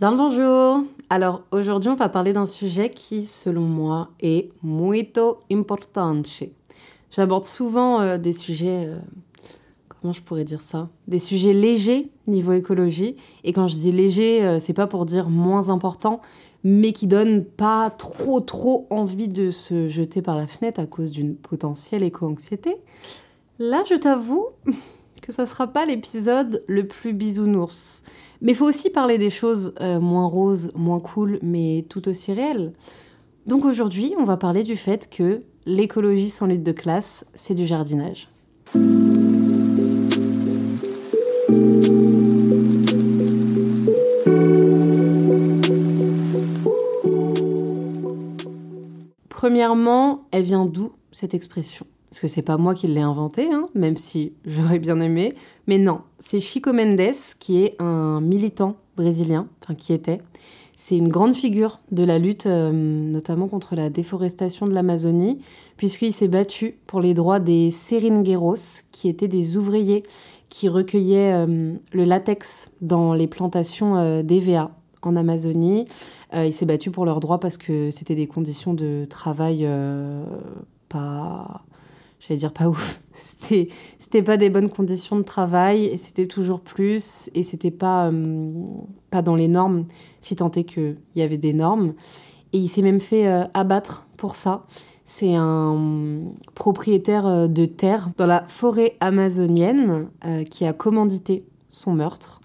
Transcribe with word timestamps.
Bien 0.00 0.12
le 0.12 0.16
bonjour 0.16 0.82
Alors 1.10 1.42
aujourd'hui 1.50 1.90
on 1.90 1.94
va 1.94 2.08
parler 2.08 2.32
d'un 2.32 2.46
sujet 2.46 2.88
qui 2.88 3.26
selon 3.26 3.60
moi 3.60 4.08
est 4.20 4.50
muito 4.62 5.40
importante. 5.52 6.26
J'aborde 7.10 7.44
souvent 7.44 8.00
euh, 8.00 8.16
des 8.16 8.32
sujets, 8.32 8.86
euh, 8.86 8.96
comment 9.90 10.14
je 10.14 10.22
pourrais 10.22 10.44
dire 10.44 10.62
ça? 10.62 10.88
Des 11.06 11.18
sujets 11.18 11.52
légers 11.52 12.08
niveau 12.28 12.54
écologie. 12.54 13.16
Et 13.44 13.52
quand 13.52 13.68
je 13.68 13.76
dis 13.76 13.92
léger, 13.92 14.42
euh, 14.42 14.58
c'est 14.58 14.72
pas 14.72 14.86
pour 14.86 15.04
dire 15.04 15.28
moins 15.28 15.68
important, 15.68 16.22
mais 16.64 16.94
qui 16.94 17.06
donnent 17.06 17.44
pas 17.44 17.90
trop 17.90 18.40
trop 18.40 18.86
envie 18.88 19.28
de 19.28 19.50
se 19.50 19.86
jeter 19.86 20.22
par 20.22 20.34
la 20.34 20.46
fenêtre 20.46 20.80
à 20.80 20.86
cause 20.86 21.10
d'une 21.10 21.36
potentielle 21.36 22.04
éco-anxiété. 22.04 22.74
Là 23.58 23.82
je 23.86 23.96
t'avoue 23.96 24.46
que 25.30 25.36
ça 25.36 25.46
sera 25.46 25.68
pas 25.68 25.86
l'épisode 25.86 26.64
le 26.66 26.86
plus 26.88 27.12
bisounours. 27.12 28.02
Mais 28.40 28.52
il 28.52 28.54
faut 28.56 28.66
aussi 28.66 28.90
parler 28.90 29.16
des 29.16 29.30
choses 29.30 29.74
euh, 29.80 30.00
moins 30.00 30.26
roses, 30.26 30.72
moins 30.74 30.98
cool, 30.98 31.38
mais 31.40 31.86
tout 31.88 32.08
aussi 32.08 32.32
réelles. 32.32 32.72
Donc 33.46 33.64
aujourd'hui, 33.64 34.12
on 34.18 34.24
va 34.24 34.36
parler 34.36 34.64
du 34.64 34.74
fait 34.74 35.08
que 35.08 35.42
l'écologie 35.66 36.30
sans 36.30 36.46
lutte 36.46 36.64
de 36.64 36.72
classe, 36.72 37.24
c'est 37.34 37.54
du 37.54 37.64
jardinage. 37.64 38.28
Premièrement, 49.28 50.24
elle 50.32 50.42
vient 50.42 50.66
d'où 50.66 50.90
cette 51.12 51.34
expression? 51.34 51.86
Parce 52.10 52.20
que 52.20 52.28
c'est 52.28 52.42
pas 52.42 52.56
moi 52.56 52.74
qui 52.74 52.88
l'ai 52.88 53.00
inventé, 53.00 53.48
hein, 53.52 53.68
même 53.74 53.96
si 53.96 54.32
j'aurais 54.44 54.80
bien 54.80 55.00
aimé. 55.00 55.34
Mais 55.68 55.78
non, 55.78 56.00
c'est 56.18 56.40
Chico 56.40 56.72
Mendes 56.72 57.14
qui 57.38 57.62
est 57.62 57.80
un 57.80 58.20
militant 58.20 58.76
brésilien, 58.96 59.46
enfin 59.62 59.74
qui 59.74 59.92
était. 59.92 60.20
C'est 60.74 60.96
une 60.96 61.08
grande 61.08 61.34
figure 61.34 61.78
de 61.92 62.02
la 62.04 62.18
lutte, 62.18 62.46
euh, 62.46 62.72
notamment 62.72 63.46
contre 63.46 63.76
la 63.76 63.90
déforestation 63.90 64.66
de 64.66 64.72
l'Amazonie, 64.72 65.38
puisqu'il 65.76 66.12
s'est 66.12 66.26
battu 66.26 66.78
pour 66.86 67.00
les 67.00 67.14
droits 67.14 67.38
des 67.38 67.70
seringueros, 67.70 68.54
qui 68.90 69.08
étaient 69.08 69.28
des 69.28 69.56
ouvriers 69.56 70.02
qui 70.48 70.68
recueillaient 70.68 71.32
euh, 71.34 71.74
le 71.92 72.04
latex 72.04 72.70
dans 72.80 73.12
les 73.12 73.28
plantations 73.28 73.96
euh, 73.98 74.22
d'EVA 74.22 74.72
en 75.02 75.16
Amazonie. 75.16 75.86
il 76.34 76.52
s'est 76.52 76.66
battu 76.66 76.90
pour 76.90 77.06
leurs 77.06 77.20
droits 77.20 77.40
parce 77.40 77.56
que 77.56 77.90
c'était 77.90 78.14
des 78.14 78.26
conditions 78.26 78.74
de 78.74 79.06
travail 79.08 79.66
pas 80.90 81.62
j'allais 82.20 82.38
dire 82.38 82.52
pas 82.52 82.68
ouf. 82.68 83.00
C'était, 83.12 83.68
c'était 83.98 84.22
pas 84.22 84.36
des 84.36 84.48
bonnes 84.48 84.70
conditions 84.70 85.16
de 85.16 85.22
travail 85.22 85.84
et 85.84 85.98
c'était 85.98 86.26
toujours 86.26 86.60
plus 86.60 87.28
et 87.34 87.42
c'était 87.42 87.72
pas, 87.72 88.08
euh, 88.08 88.52
pas 89.10 89.20
dans 89.20 89.34
les 89.34 89.48
normes, 89.48 89.84
si 90.20 90.36
tant 90.36 90.50
est 90.52 90.64
qu'il 90.64 90.96
y 91.16 91.22
avait 91.22 91.36
des 91.36 91.52
normes. 91.52 91.94
Et 92.52 92.58
il 92.58 92.68
s'est 92.68 92.82
même 92.82 93.00
fait 93.00 93.26
euh, 93.26 93.44
abattre 93.52 94.06
pour 94.16 94.36
ça. 94.36 94.64
C'est 95.04 95.34
un 95.34 96.20
propriétaire 96.54 97.26
euh, 97.26 97.48
de 97.48 97.66
terre 97.66 98.10
dans 98.16 98.26
la 98.26 98.44
forêt 98.46 98.96
amazonienne 99.00 100.08
qui 100.48 100.64
a 100.64 100.72
commandité 100.72 101.44
son 101.68 101.92
meurtre. 101.92 102.40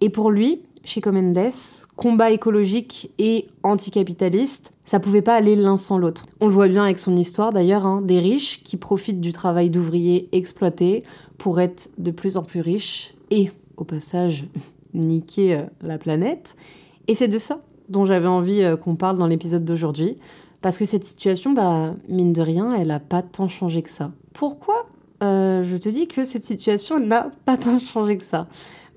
Et 0.00 0.10
pour 0.10 0.30
lui, 0.30 0.62
Chico 0.84 1.12
Mendes, 1.12 1.52
combat 1.96 2.30
écologique 2.30 3.10
et 3.18 3.48
anticapitaliste, 3.62 4.72
ça 4.84 5.00
pouvait 5.00 5.22
pas 5.22 5.34
aller 5.34 5.56
l'un 5.56 5.76
sans 5.76 5.98
l'autre. 5.98 6.26
On 6.40 6.46
le 6.46 6.52
voit 6.52 6.68
bien 6.68 6.84
avec 6.84 6.98
son 6.98 7.16
histoire 7.16 7.52
d'ailleurs, 7.52 7.86
hein, 7.86 8.00
des 8.00 8.20
riches 8.20 8.62
qui 8.62 8.76
profitent 8.76 9.20
du 9.20 9.32
travail 9.32 9.70
d'ouvriers 9.70 10.28
exploités 10.32 11.02
pour 11.36 11.60
être 11.60 11.90
de 11.98 12.10
plus 12.10 12.36
en 12.36 12.42
plus 12.42 12.60
riches 12.60 13.14
et, 13.30 13.50
au 13.76 13.84
passage, 13.84 14.46
niquer 14.94 15.56
euh, 15.56 15.62
la 15.82 15.98
planète. 15.98 16.56
Et 17.06 17.14
c'est 17.14 17.28
de 17.28 17.38
ça 17.38 17.60
dont 17.88 18.04
j'avais 18.04 18.26
envie 18.26 18.62
euh, 18.62 18.76
qu'on 18.76 18.96
parle 18.96 19.18
dans 19.18 19.26
l'épisode 19.26 19.64
d'aujourd'hui, 19.64 20.16
parce 20.60 20.78
que 20.78 20.84
cette 20.84 21.04
situation, 21.04 21.52
bah, 21.52 21.94
mine 22.08 22.32
de 22.32 22.42
rien, 22.42 22.70
elle 22.72 22.88
n'a 22.88 23.00
pas 23.00 23.22
tant 23.22 23.48
changé 23.48 23.82
que 23.82 23.90
ça. 23.90 24.12
Pourquoi 24.32 24.86
euh, 25.22 25.64
je 25.64 25.76
te 25.76 25.88
dis 25.88 26.06
que 26.06 26.24
cette 26.24 26.44
situation 26.44 27.00
n'a 27.00 27.30
pas 27.44 27.56
tant 27.56 27.78
changé 27.78 28.16
que 28.16 28.24
ça? 28.24 28.46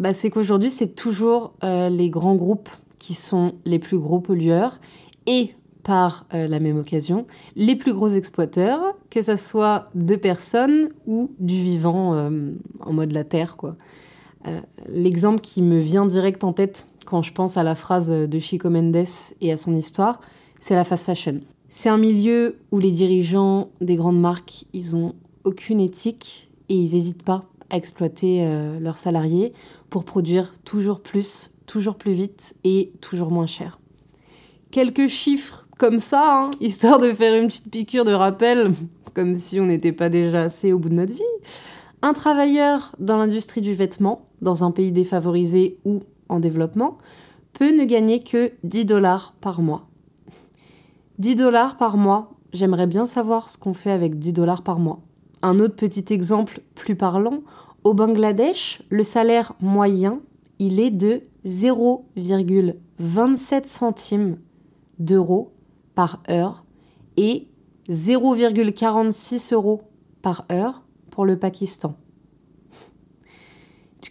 Bah, 0.02 0.14
C'est 0.14 0.30
qu'aujourd'hui, 0.30 0.70
c'est 0.70 0.96
toujours 0.96 1.54
les 1.64 2.10
grands 2.10 2.36
groupes 2.36 2.70
qui 3.00 3.14
sont 3.16 3.54
les 3.66 3.80
plus 3.80 3.98
gros 3.98 4.20
pollueurs 4.20 4.80
et 5.26 5.56
par 5.84 6.26
euh, 6.34 6.48
la 6.48 6.60
même 6.60 6.78
occasion 6.78 7.26
les 7.56 7.76
plus 7.76 7.94
gros 7.94 8.10
exploiteurs, 8.10 8.80
que 9.10 9.22
ce 9.22 9.36
soit 9.36 9.90
de 9.96 10.16
personnes 10.16 10.90
ou 11.08 11.32
du 11.40 11.56
vivant 11.56 12.14
euh, 12.14 12.52
en 12.80 12.94
mode 12.94 13.12
la 13.12 13.24
terre. 13.24 13.58
quoi. 13.58 13.76
Euh, 14.48 14.60
l'exemple 14.88 15.42
qui 15.42 15.62
me 15.62 15.80
vient 15.80 16.06
direct 16.06 16.44
en 16.44 16.54
tête 16.54 16.88
quand 17.06 17.22
je 17.22 17.34
pense 17.34 17.58
à 17.58 17.64
la 17.64 17.76
phrase 17.76 18.10
de 18.10 18.40
Chico 18.40 18.70
Mendes 18.70 19.08
et 19.42 19.52
à 19.52 19.58
son 19.58 19.76
histoire, 19.76 20.20
c'est 20.60 20.76
la 20.76 20.86
fast 20.86 21.06
fashion. 21.06 21.42
C'est 21.70 21.90
un 21.90 21.98
milieu 21.98 22.58
où 22.72 22.80
les 22.80 22.92
dirigeants 22.92 23.70
des 23.82 23.96
grandes 23.96 24.20
marques, 24.20 24.66
ils 24.74 24.96
ont 24.96 25.16
aucune 25.44 25.80
éthique 25.80 26.50
et 26.70 26.76
ils 26.76 26.94
n'hésitent 26.94 27.24
pas 27.24 27.46
à 27.70 27.78
exploiter 27.78 28.48
leurs 28.80 28.98
salariés 28.98 29.54
pour 29.92 30.06
produire 30.06 30.52
toujours 30.66 31.02
plus 31.02 31.52
toujours 31.68 31.96
plus 31.96 32.14
vite 32.14 32.56
et 32.64 32.92
toujours 33.00 33.30
moins 33.30 33.46
cher. 33.46 33.80
Quelques 34.72 35.08
chiffres 35.08 35.68
comme 35.78 36.00
ça, 36.00 36.46
hein, 36.46 36.52
histoire 36.60 37.00
de 37.00 37.12
faire 37.12 37.40
une 37.42 37.48
petite 37.48 37.72
piqûre 37.72 38.06
de 38.06 38.12
rappel, 38.12 38.74
comme 39.14 39.36
si 39.36 39.60
on 39.60 39.68
n'était 39.68 39.92
pas 39.92 40.10
déjà 40.10 40.42
assez 40.42 40.74
au 40.74 40.80
bout 40.80 40.90
de 40.90 40.96
notre 40.96 41.14
vie. 41.14 41.22
Un 42.02 42.14
travailleur 42.14 42.94
dans 43.00 43.18
l'industrie 43.18 43.62
du 43.62 43.74
vêtement, 43.74 44.28
dans 44.42 44.64
un 44.64 44.72
pays 44.72 44.92
défavorisé 44.92 45.78
ou 45.86 46.04
en 46.30 46.40
développement, 46.40 46.98
peut 47.54 47.76
ne 47.76 47.86
gagner 47.86 48.22
que 48.22 48.52
10 48.64 48.86
dollars 48.86 49.34
par 49.40 49.62
mois. 49.62 49.88
10 51.20 51.36
dollars 51.36 51.78
par 51.78 51.98
mois, 51.98 52.34
j'aimerais 52.54 52.88
bien 52.88 53.06
savoir 53.06 53.50
ce 53.50 53.58
qu'on 53.58 53.74
fait 53.74 53.92
avec 53.92 54.20
10 54.20 54.34
dollars 54.34 54.62
par 54.62 54.80
mois. 54.80 55.02
Un 55.42 55.60
autre 55.60 55.76
petit 55.76 56.14
exemple 56.14 56.62
plus 56.76 56.96
parlant, 56.96 57.42
au 57.84 57.94
Bangladesh, 57.94 58.84
le 58.90 59.04
salaire 59.04 59.54
moyen 59.60 60.22
il 60.64 60.80
est 60.80 60.92
de 60.92 61.24
0,27 61.44 63.66
centimes 63.66 64.38
d'euros 65.00 65.54
par 65.96 66.22
heure 66.30 66.66
et 67.18 67.48
0,46 67.90 69.56
euros 69.56 69.82
par 70.22 70.46
heure 70.52 70.84
pour 71.10 71.26
le 71.26 71.40
Pakistan. 71.40 71.96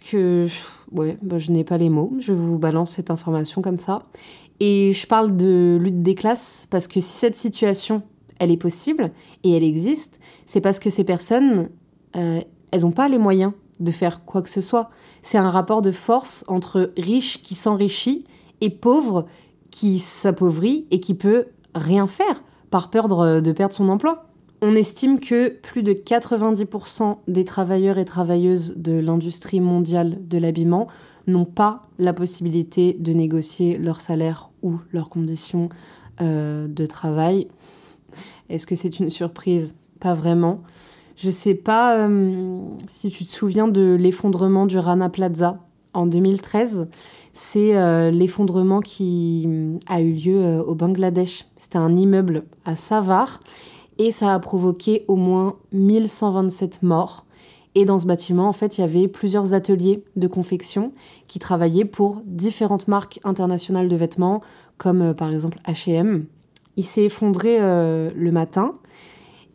Que, 0.09 0.47
ouais, 0.91 1.17
bah, 1.21 1.37
je 1.37 1.51
n'ai 1.51 1.63
pas 1.63 1.77
les 1.77 1.89
mots, 1.89 2.11
je 2.19 2.33
vous 2.33 2.59
balance 2.59 2.91
cette 2.91 3.11
information 3.11 3.61
comme 3.61 3.79
ça. 3.79 4.03
Et 4.59 4.91
je 4.91 5.07
parle 5.07 5.37
de 5.37 5.77
lutte 5.81 6.01
des 6.01 6.15
classes 6.15 6.67
parce 6.69 6.87
que 6.87 6.99
si 6.99 7.13
cette 7.13 7.37
situation, 7.37 8.01
elle 8.39 8.51
est 8.51 8.57
possible 8.57 9.13
et 9.45 9.55
elle 9.55 9.63
existe, 9.63 10.19
c'est 10.45 10.59
parce 10.59 10.79
que 10.79 10.89
ces 10.89 11.05
personnes, 11.05 11.69
euh, 12.17 12.41
elles 12.71 12.81
n'ont 12.81 12.91
pas 12.91 13.07
les 13.07 13.19
moyens 13.19 13.53
de 13.81 13.91
faire 13.91 14.23
quoi 14.25 14.41
que 14.41 14.49
ce 14.49 14.61
soit. 14.61 14.89
C'est 15.21 15.37
un 15.37 15.49
rapport 15.49 15.81
de 15.81 15.91
force 15.91 16.45
entre 16.47 16.93
riche 16.97 17.41
qui 17.41 17.55
s'enrichit 17.55 18.23
et 18.61 18.69
pauvre 18.69 19.25
qui 19.71 19.99
s'appauvrit 19.99 20.85
et 20.91 20.99
qui 20.99 21.13
peut 21.13 21.45
rien 21.73 22.07
faire 22.07 22.43
par 22.69 22.89
peur 22.89 23.07
de 23.07 23.51
perdre 23.51 23.73
son 23.73 23.89
emploi. 23.89 24.27
On 24.61 24.75
estime 24.75 25.19
que 25.19 25.49
plus 25.49 25.81
de 25.81 25.93
90% 25.93 27.17
des 27.27 27.43
travailleurs 27.43 27.97
et 27.97 28.05
travailleuses 28.05 28.75
de 28.77 28.93
l'industrie 28.93 29.59
mondiale 29.59 30.19
de 30.27 30.37
l'habillement 30.37 30.87
n'ont 31.25 31.45
pas 31.45 31.87
la 31.97 32.13
possibilité 32.13 32.93
de 32.93 33.11
négocier 33.11 33.77
leur 33.77 34.01
salaire 34.01 34.51
ou 34.61 34.79
leurs 34.91 35.09
conditions 35.09 35.69
euh, 36.21 36.67
de 36.67 36.85
travail. 36.85 37.47
Est-ce 38.49 38.67
que 38.67 38.75
c'est 38.75 38.99
une 38.99 39.09
surprise? 39.09 39.75
Pas 39.99 40.13
vraiment. 40.13 40.61
Je 41.23 41.29
sais 41.29 41.53
pas 41.53 41.99
euh, 41.99 42.59
si 42.87 43.11
tu 43.11 43.23
te 43.23 43.29
souviens 43.29 43.67
de 43.67 43.95
l'effondrement 43.99 44.65
du 44.65 44.79
Rana 44.79 45.07
Plaza 45.07 45.59
en 45.93 46.07
2013. 46.07 46.87
C'est 47.31 47.77
euh, 47.77 48.09
l'effondrement 48.09 48.79
qui 48.79 49.45
euh, 49.47 49.77
a 49.87 50.01
eu 50.01 50.13
lieu 50.13 50.63
au 50.65 50.73
Bangladesh. 50.73 51.45
C'était 51.57 51.77
un 51.77 51.95
immeuble 51.95 52.45
à 52.65 52.75
Savar 52.75 53.39
et 53.99 54.09
ça 54.09 54.33
a 54.33 54.39
provoqué 54.39 55.05
au 55.07 55.15
moins 55.15 55.57
1127 55.73 56.81
morts. 56.81 57.23
Et 57.75 57.85
dans 57.85 57.99
ce 57.99 58.07
bâtiment, 58.07 58.49
en 58.49 58.53
fait, 58.53 58.79
il 58.79 58.81
y 58.81 58.83
avait 58.83 59.07
plusieurs 59.07 59.53
ateliers 59.53 60.03
de 60.15 60.27
confection 60.27 60.91
qui 61.27 61.37
travaillaient 61.37 61.85
pour 61.85 62.23
différentes 62.25 62.87
marques 62.87 63.19
internationales 63.23 63.89
de 63.89 63.95
vêtements, 63.95 64.41
comme 64.79 65.13
par 65.13 65.31
exemple 65.31 65.59
H&M. 65.67 66.25
Il 66.77 66.83
s'est 66.83 67.03
effondré 67.03 67.59
le 67.59 68.31
matin 68.31 68.73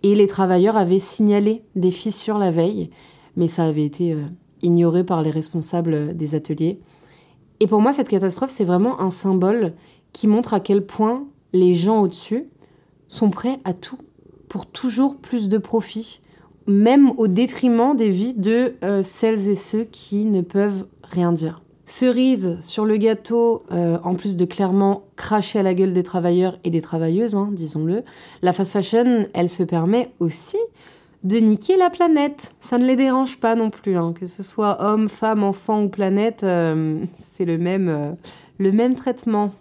et 0.07 0.15
les 0.15 0.29
travailleurs 0.29 0.77
avaient 0.77 1.01
signalé 1.01 1.65
des 1.75 1.91
fissures 1.91 2.39
la 2.39 2.53
veille, 2.53 2.91
mais 3.35 3.49
ça 3.49 3.65
avait 3.65 3.85
été 3.85 4.13
euh, 4.13 4.23
ignoré 4.63 5.03
par 5.03 5.21
les 5.21 5.31
responsables 5.31 6.17
des 6.17 6.37
ateliers. 6.37 6.79
Et 7.59 7.67
pour 7.67 7.81
moi, 7.81 7.93
cette 7.93 8.09
catastrophe, 8.09 8.53
c'est 8.53 8.65
vraiment 8.65 9.01
un 9.01 9.11
symbole 9.11 9.73
qui 10.13 10.29
montre 10.29 10.55
à 10.55 10.61
quel 10.61 10.87
point 10.87 11.25
les 11.53 11.75
gens 11.75 12.03
au-dessus 12.03 12.45
sont 13.09 13.31
prêts 13.31 13.59
à 13.65 13.73
tout 13.73 13.99
pour 14.49 14.67
toujours 14.67 15.17
plus 15.17 15.49
de 15.49 15.59
profit, 15.59 16.21
même 16.69 17.11
au 17.17 17.27
détriment 17.27 17.97
des 17.97 18.11
vies 18.11 18.35
de 18.35 18.75
euh, 18.85 19.03
celles 19.03 19.49
et 19.49 19.57
ceux 19.57 19.83
qui 19.83 20.25
ne 20.25 20.41
peuvent 20.41 20.87
rien 21.03 21.33
dire. 21.33 21.63
Cerise 21.89 22.59
sur 22.63 22.85
le 22.85 22.97
gâteau, 22.97 23.63
euh, 23.71 23.99
en 24.03 24.17
plus 24.17 24.35
de 24.35 24.45
clairement 24.45 25.05
cracher 25.15 25.61
à 25.61 25.63
la 25.63 25.73
gueule 25.73 25.93
des 25.93 26.03
travailleurs 26.03 26.59
et 26.65 26.71
des 26.71 26.81
travailleuses, 26.81 27.37
hein, 27.37 27.49
disons-le, 27.53 28.03
la 28.43 28.53
fast 28.53 28.73
fashion, 28.73 29.29
elle 29.35 29.49
se 29.49 29.63
permet 29.63 30.11
aussi 30.19 30.59
de 31.23 31.39
niquer 31.39 31.77
la 31.77 31.89
planète. 31.89 32.53
Ça 32.59 32.79
ne 32.79 32.85
les 32.85 32.97
dérange 32.97 33.39
pas 33.39 33.55
non 33.55 33.71
plus, 33.71 33.97
hein. 33.97 34.13
que 34.19 34.27
ce 34.27 34.43
soit 34.43 34.83
homme, 34.83 35.09
femme, 35.09 35.45
enfant 35.45 35.85
ou 35.85 35.89
planète, 35.89 36.43
euh, 36.43 37.01
c'est 37.19 37.45
le 37.45 37.57
même, 37.57 38.17
le 38.59 38.73
même 38.73 38.97
traitement. 38.97 39.53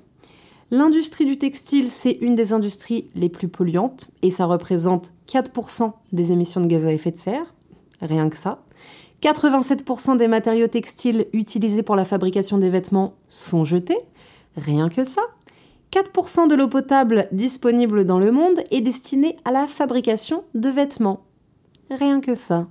L'industrie 0.72 1.28
du 1.28 1.38
textile, 1.38 1.90
c'est 1.90 2.18
une 2.22 2.34
des 2.34 2.54
industries 2.54 3.08
les 3.14 3.30
plus 3.30 3.48
polluantes 3.48 4.10
et 4.24 4.32
ça 4.32 4.48
représente 4.48 5.14
4% 5.28 5.94
des 6.12 6.32
émissions 6.32 6.60
de 6.60 6.66
gaz 6.66 6.88
à 6.88 6.92
effet 6.92 7.12
de 7.12 7.18
serre, 7.18 7.54
rien 8.02 8.30
que 8.30 8.38
ça. 8.38 8.65
87% 9.26 10.18
des 10.18 10.28
matériaux 10.28 10.68
textiles 10.68 11.26
utilisés 11.34 11.82
pour 11.82 11.96
la 11.96 12.06
fabrication 12.06 12.60
des 12.60 12.70
vêtements 12.70 13.16
sont 13.28 13.66
jetés, 13.66 13.98
rien 14.56 14.88
que 14.88 15.04
ça. 15.04 15.24
4% 15.92 16.48
de 16.48 16.54
l'eau 16.54 16.68
potable 16.68 17.28
disponible 17.32 18.06
dans 18.06 18.20
le 18.20 18.32
monde 18.32 18.60
est 18.70 18.82
destinée 18.82 19.38
à 19.44 19.52
la 19.52 19.66
fabrication 19.66 20.44
de 20.54 20.70
vêtements. 20.70 21.22
Rien 21.90 22.22
que 22.22 22.36
ça. 22.36 22.68